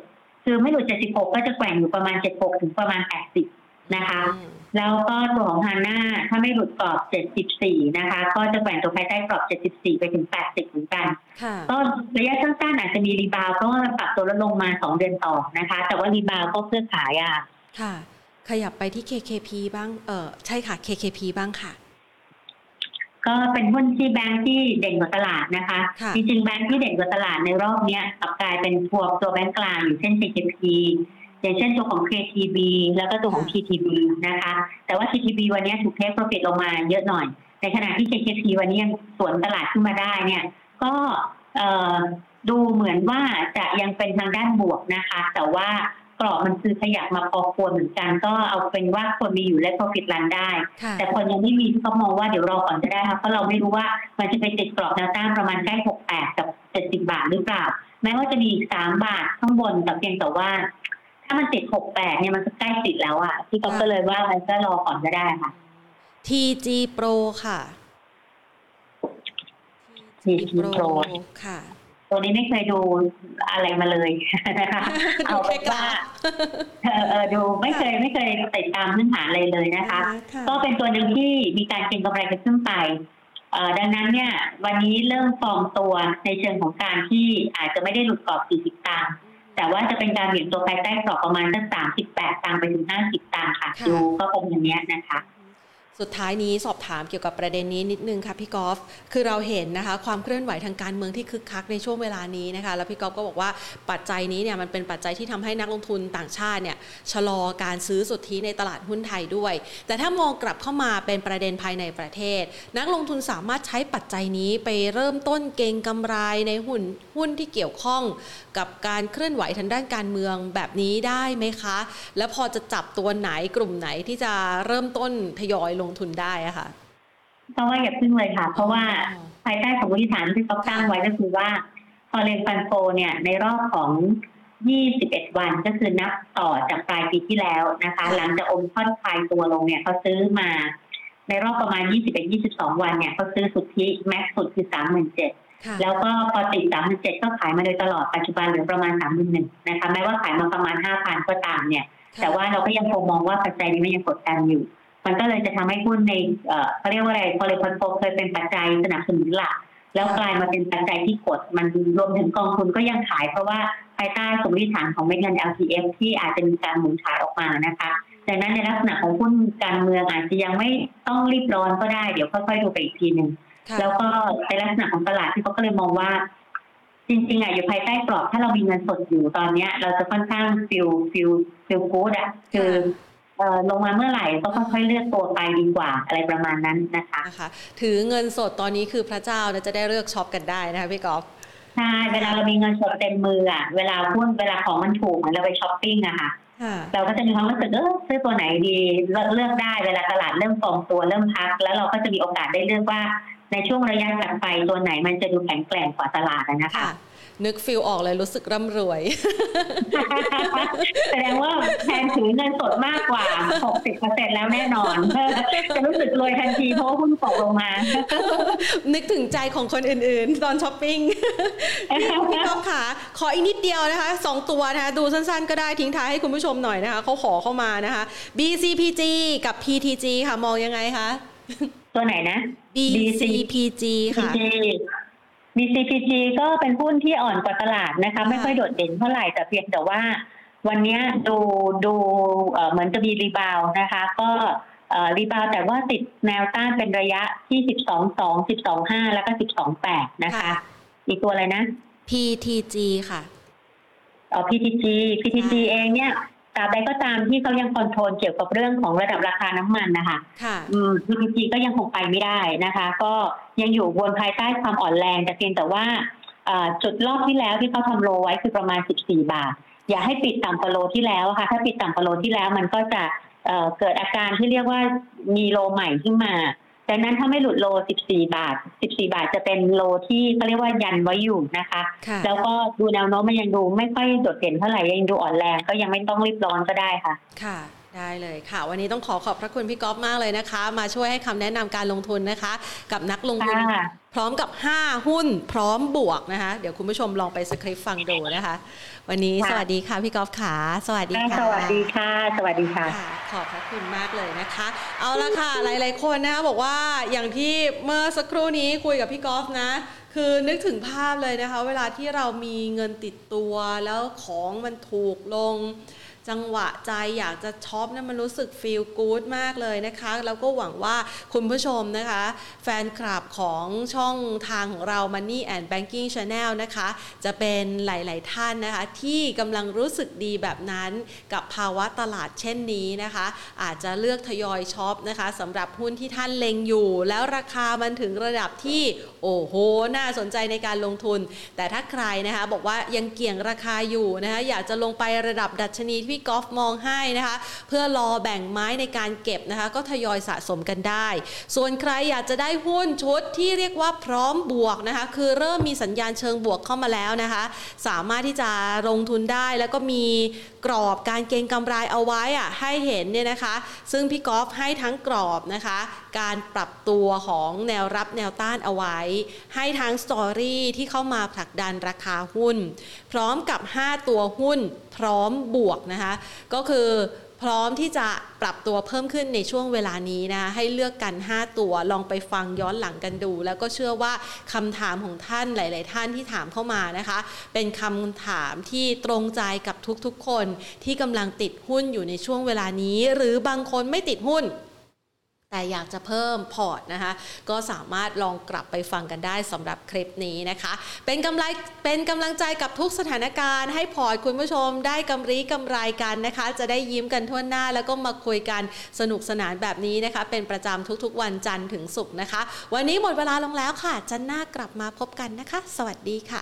[0.46, 3.02] คือไม่หลุด76ก็จะแกว่งอยู่ประมาณ76ถึงประมาณ
[3.48, 4.22] 80นะคะ
[4.78, 5.98] แล้วก็ตัวของ HANA
[6.30, 7.00] ถ้าไม่หลุดกรอบ
[7.50, 11.06] 74นะคะ ก็จะแกว่งตัวภายใต้กรอบ74ไปถึง80เหมือนกัน
[11.70, 11.78] ก็
[12.18, 13.70] ระยะสั้นๆอาจจะมี rebound ก็
[14.00, 17.34] ปรับตัวลดลงมา2เดือนต่อนะคะ แต่ว่า rebound ก็เพื่อขายอะ
[17.80, 17.94] ค่ะ
[18.50, 21.72] ขยับไปที่ KKP บ้าง เออใช่ค่ะ KKP บ้างค่ะ
[23.28, 25.80] ก็เป็นหุ้นที่แบงค์ที่เด่นกว่าตลาดนะคะ
[26.16, 30.62] จริงๆแบงค์ที่เด่นกว่าตลาดในรอบนี้กลับกลายเป็นพวกตัวแบงค์กลางอย่างเช่น KKP
[31.42, 32.58] อย่างเช่นตัวของ KTB
[32.98, 33.88] แล้วก็ตัวของ TTB
[34.28, 34.54] นะคะ
[34.86, 37.26] แต่ว่า TTB วันนี้ถูกเทคโปรฟิตลงมาเยอะหน่อย
[37.62, 40.44] ในขณะที่ KKP วันนี้ยังสวนตลาดขึ้นมาได้เนี่ย
[40.84, 40.94] ก็
[42.50, 43.22] ดูเหมือนว่า
[43.58, 45.68] จะยังเป็นทางด้านบวกนะคะ แต่ว่า
[46.22, 50.50] กรอบมันคือขยับมาพอควรเหมือนกัน ก็เอาเป็นว่าคนมีอยู่และ profit run ได้
[50.98, 53.86] แต่คนยังไม่มีก็มองว่าเดี๋ยวรอก่อนจะได้ค่ะเพราะเราไม่รู้ว่า
[54.20, 55.76] มันจะไปติดกรอบแนวต้านประมาณใกล้
[56.08, 57.64] 68กับ70บาทหรือเปล่า
[58.04, 60.50] แม้ว่าจะมีอีก3บาทข้างบนแต่เพียงแต่ว่า
[61.26, 61.64] ถ้ามันติด
[61.94, 65.52] 68เนี่ยมันก็ใกล้ติดแล้วอะที่ก็เลยว่ามันก็รอก่อนก็ได้ค่ะ
[66.28, 66.68] TG
[66.98, 67.14] Pro
[67.44, 67.60] ค่ะ
[70.24, 70.90] TG Pro
[71.44, 71.60] ค่ะ
[72.14, 72.80] ตัวนี้ไม่เคยดู
[73.52, 74.12] อะไรมาเลย
[74.60, 74.82] นะคะ
[75.26, 75.84] เอาเป็นว่า
[77.10, 80.00] เออดูไม่เคยไม่เคยติดตามพื้นฐานอะไรเลยนะคะ
[80.48, 82.72] ก็เป็นตัวหนึ่งที่มีการเก็งกำไรกันขึ้นไป
[83.78, 84.32] ดังนั้นเนี่ย
[84.66, 85.94] วันนี้เริ่มฟองตัว
[86.26, 89.14] ในเชิงของการที่อาจจะไม่ได้หลุดกรอบ 40 ตังค์
[89.56, 91.64] แต่ว่าจะเป็นการเหวี่ยงตัวภายใต้กรอบประมาณสัก
[92.06, 95.20] 38 ตังค์ไปถึง 50 ตังค์ค่ะ ดูก็คงอย่างนี้นะคะ
[96.00, 98.78] สุดท้ายนี้สอบถามเกี่ยวกับประเด็นนี้นิดนึงค่ะพี่กอล์ฟ
[99.14, 103.50] คือเราเห็นนะคะความเคลื่อนไหวทางการเมืองที่คึกคักในช่วงเวลานี้นะคะแล้วพี่กอล์ฟก็บอกว่า
[103.90, 106.78] ปัจจัยนี้เนี่ยมันเป็นปัจจัยที่ทำให้นักลงทุนต่างชาติเนี่ย
[107.12, 109.54] ชะลอการซื้อสุทธิในตลาดหุ้นไทยด้วย
[109.88, 112.44] แต่ถ้ามองกลับเข้ามาเป็นประเด็นภายในประเทศ
[112.78, 116.16] นักลงทุนสามารถใช้ปัจจัยนี้ไปเริ่มต้นเก็งกำไร
[116.48, 116.82] ในหุ้น
[117.16, 118.04] หุ้นที่เกี่ยวข้อง
[118.58, 121.78] กับการเคลื่อนไหวทางด้านการเมืองแบบนี้ได้ไหมคะ
[122.18, 124.34] แล้วพอจะจับตัวไหนกลุ่มไหนที่จะ
[124.68, 125.12] เริ่มต้น
[125.42, 126.68] ทยอยลงทุนได้อะค่ะ
[127.54, 128.84] เพราะว่าอย่าพึ่งเลยค่ะ เพราะว่า
[129.46, 131.48] ภายใต้สมมติฐานที่เขาตั้งไว้ก็คือว่า
[132.12, 133.92] พอเรนฟันโฟเนี่ยในรอบของ
[134.60, 140.50] 21 วันก็คือนับต่อจากปลายปีที่แล้วนะคะ หลังจากอมค่อนคลายตัวลงเนี่ยเขาซื้อมา
[141.30, 141.84] ในรอบประมาณ
[142.34, 144.66] 21-22 วันเนี่ยเขาซื้อสุทธิแม็กซ์สุดคือ
[145.24, 146.64] 37,000 แล้วก็พอติด
[146.94, 148.94] 37,000ก็ขายมาโดยตลอดปัจจุบันเหลือประมาณ
[149.32, 151.86] 31,000 นะคะแม้ว่าขายมาประมาณ 5,000 ก็ตามเนี่ย
[152.22, 154.64] แต่ว่าเราก็ยังคงมองว่าปัจจัยนี้มันยังกดดันอยู่
[155.06, 156.14] มันก็เลยจะทำให้หุ้นใน
[156.80, 159.56] เขาเรียกว่าอะไรพอเลคอนโฟเคยเป็นปัจจัยสนับสนุนหลัก
[159.96, 163.60] แล้วกลายมาเป็นปัจจัยที่กดมันรวมถึงกองทุนก็ยังขายเพราะว่า
[163.98, 167.90] ภายใต้สมมติฐานของเม็ดเงิน LTF ที่อาจจะมีการหมุนขายออกมานะคะ
[168.28, 169.34] ดังนั้นในลักษณะของหุ้น
[169.64, 170.70] การเมืองอาจจะยังไม่
[171.08, 173.30] ต้องรีบร้อนก็ได้เดี๋ยวค่อยๆดูไปอีกทีหนึ่ง
[173.80, 174.08] แล้วก็
[174.48, 176.10] ในลักษณะของตลาดที่เขาก็เลยมองว่า
[177.08, 181.30] จริงๆอะอยู่ภายใต้กรอบถ้าเรามีเงินสดอยู่ตอนเนี้ย เราจะค่อนข้าง feel feel
[181.68, 182.72] feel good อะคือ
[183.70, 187.48] ลงมาเมื่อไหร่ก็ค่อยๆเลือกตัวไปดีกว่าอะไรประมาณนั้นนะคะนะคะ
[187.82, 191.24] ถือเงินสดตอนนี้คือพระเจ้าจะได้เลือกช็อปกันได้นะคะพี่กอล์ฟ
[191.76, 196.30] ใช่เวลาเรามีเงินสดเต็มมืออะเวลาหุ้นเวลาของมันถูกเหมือนเราไปช้อปปิ้งอะค่ะ
[196.64, 198.78] ค่ะเราก็จะมีความรู้สึกเออซื้อตัวไหนดี
[199.12, 203.02] เลือกเลือกได้เวลาตลาดเริ่มฟองตัวเริ่มพัก แล้วเราก็จะมีโอกาสได้เลือกว่า
[203.52, 206.92] ในช่วงระยะถัดไปตัวไหนมันจะดูแข็งแกร่งกว่าตลาดอะนะคะค่ะ
[207.46, 209.02] นึก feel ออกเลยรู้สึกร่ำรวย
[211.12, 211.52] แสดงว่า
[211.86, 213.26] แทนถือเงินสดมากกว่า
[213.80, 214.96] 60%แล้วแน่นอน
[215.76, 217.70] จะรู้สึกรวยทันทีเพราะว่าหุ้นตกลงมา
[218.94, 221.00] นึกถึงใจของคนอื่นๆ ตอนช้อปปิ้ง
[221.90, 222.84] พี่พี่ก๊อฟค่ะ
[223.20, 228.04] ขออีกนิดเดียวนะคะสองตัวนะคะดูสั้นๆ ก็ได้ทิ้งท้ายให้คุณผู้ชมหน่อยนะคะเขาขอเข้ามานะคะ
[228.38, 229.02] BCPG
[229.46, 231.10] กับ PTG ค่ะมองยังไงคะ
[231.96, 232.38] ตัวไหนนะ
[232.76, 233.84] BCPG
[234.18, 234.30] ค่ะ
[235.58, 240.00] BCPG ก็เป็นหุ้นที่อ่อนกว่าตลาดนะคะค่ะไม่ค่อยโดดเด่นเท่าไหร่แต่เพียงแต่ว่า
[240.68, 241.38] วันเนี้ยดู
[241.86, 241.94] ดู
[242.52, 244.30] เอ่อเหมือนจะมี rebound นะคะ ก็
[244.90, 250.54] เอ่อ rebound แต่ว่าติดแนวต้านเป็นระยะที่12 2 12 5แล้วก็12 8นะคะค่ะ
[251.08, 251.64] อีกตัวอะไรนะ
[252.10, 252.76] PTG
[253.10, 253.22] ค่ะ
[254.30, 254.86] เอ่อ PTG
[255.22, 256.12] PTG เองเนี่ย
[256.56, 263.14] ตราบใดก็ตามที่เขายัง control เกี่ยวกับเรื่องของระดับราคาน้ำมันนะคะค่ะอืม PTG ก็ยังคงไปไม่ได้นะคะ ก็
[263.62, 265.86] ยังอยู่บนภายใต้ความอ่อนแรง แต่เพียงแต่ว่า
[266.46, 269.54] เอ่อจุดรอบที่แล้วที่เขาทำโลไว้คือประมาณ 14 บาท
[269.90, 273.04] อย่าให้ปิดต่ำกว่าโลที่แล้วอะค่ะ ถ้าปิดต่ำกว่าโลที่แล้วมันก็จะ
[273.46, 274.80] เอ่อเกิดอาการที่เรียกว่า
[275.36, 276.34] มีโลใหม่ขึ้นมา
[276.92, 277.66] ดังนั้นถ้าไม่หลุดโล
[278.02, 287.14] 14 บาท 14 บาทจะเป็นโลที่เขาเรียกว่ายันไว้อยู่นะคะค่ะแล้วก็ดูแนวโน้มมันยังดูไม่ค่อยโดดเด่นเท่าไหร่ยังดูอ่อนแรงก็ยังไม่ต้องรีบร้อนก็ได้ค่ะ
[287.44, 287.58] ค่ะ
[287.98, 292.54] ได้เลยค่ะ วันนี้ต้องขอขอบพระคุณพี่ก๊อฟมากเลยนะคะ มาช่วยให้คำแนะนำการลงทุนนะคะ
[292.92, 293.84] กับนักลงทุนค่ะ
[294.14, 298.56] พร้อมกับ 5 หุ้นพร้อมบวกนะคะ เดี๋ยวคุณผู้ชมลองไปสคริปต์ฟังดูนะคะ
[299.10, 300.56] วันนี้ค่ะสวัสดีค่ะพี่ก๊อฟขา
[300.88, 304.68] สวัสดีค่ะ สวัสดีค่ะ สวัสดีค่ะค่ะ ขอบพระคุณมากเลยนะคะ
[305.00, 306.78] เอาละค่ะหลาย ๆ คนนะคะบอกว่า
[307.12, 307.54] อย่างที่
[307.86, 309.70] เมื่อสักครู่นี้คุยกับพี่กอล์ฟนะ
[310.16, 313.54] คือนึกถึงภาพเลยนะคะ เวลาที่เรามีเงินติดตัว
[313.86, 315.56] แล้วของมันถูกลง
[316.30, 320.96] จังหวะใจอยากจะช็อปนะมันรู้สึกฟีลกู๊ดมากเลยนะคะ แล้วก็หวังว่า
[321.34, 322.24] คุณผู้ชมนะคะ
[322.64, 323.66] แฟนคลับของ
[323.96, 324.18] ช่อง
[324.50, 326.88] ทางของเรา Money and Banking Channel นะคะ
[327.26, 330.92] จะเป็นหลาย ๆ ท่านนะคะ ที่กำลังรู้สึกดีแบบนั้น
[331.34, 333.26] กับภาวะตลาดเช่นนี้นะคะ
[333.62, 338.82] อาจจะเลือกทยอยช็อปนะคะสำหรับหุ้นที่ท่านเล็งอยู่ แล้วราคามันถึงระดับที่
[339.24, 339.54] โอ้โห
[339.98, 341.20] น่าสนใจในการลงทุน
[341.56, 347.36] แต่ถ้าใครนะคะบอกว่ายังเกี่ยงราคาอยู่นะคะอยากจะลงไประดับดัชนีที่พี่กอล์ฟมองให้นะคะ
[347.68, 351.08] เพื่อรอแบ่งไม้ในการเก็บนะคะ ก็ทยอยสะสมกันได้
[351.56, 357.44] ส่วนใครอยากจะได้หุ้นชุดที่เรียกว่าพร้อมบวกนะคะ คือเริ่มมีสัญญาณเชิงบวกเข้ามาแล้วนะคะ
[357.88, 358.50] สามารถที่จะ
[358.90, 360.06] ลงทุนได้แล้วก็มี
[360.66, 363.56] กรอบการเก็งกำไรเอาไว้อะให้เห็นเนี่ยนะคะ
[363.92, 365.80] ซึ่งพี่กอล์ฟให้ทั้งกรอบนะคะ
[366.20, 369.00] การปรับตัวของแนวรับแนวต้านเอาไว้
[369.56, 372.58] ให้ทั้งสตอรี่ที่เข้ามาผลักดันราคาหุ้น
[373.12, 374.60] พร้อมกับ 5 ตัวหุ้น
[374.98, 376.14] พร้อมบวกนะคะ
[376.54, 376.90] ก็คือ
[377.46, 378.08] พร้อมที่จะ
[378.42, 384.14] ปรับตัวเพิ่มขึ้นในช่วงเวลานี้นะให้เลือกกัน 5 ตัวลองไปฟังย้อนหลังกันดู แล้วก็เชื่อว่า
[384.54, 387.20] คำถามของท่านหลาย ๆ ท่านที่ถามเข้ามานะคะ
[387.54, 390.46] เป็นคำถามที่ตรงใจกับทุกๆ คน
[390.84, 394.44] ที่กำลังติดหุ้นอยู่ในช่วงเวลานี้ หรือบางคนไม่ติดหุ้น
[395.54, 397.12] แต่อยากจะเพิ่มพอร์ตนะคะ
[397.50, 400.74] ก็สามารถลองกลับไปฟังกันได้สำหรับคลิปนี้นะคะ
[401.06, 401.44] เป็นกำไร
[401.84, 408.62] เป็นกำลังใจกับทุกสถานการณ์ ให้พอร์ตคุณผู้ชมได้กำไรกำไรกันนะคะ จะได้ยิ้มกันทั่วหน้า แล้วก็มาคุยกัน
[409.00, 412.42] สนุกสนานแบบนี้นะคะ เป็นประจำทุกๆ วันจันทร์ถึงศุกร์นะคะ
[412.74, 416.42] วันนี้หมดเวลาลงแล้วค่ะจันหน้ากลับมาพบกันนะคะ สวัสดีค่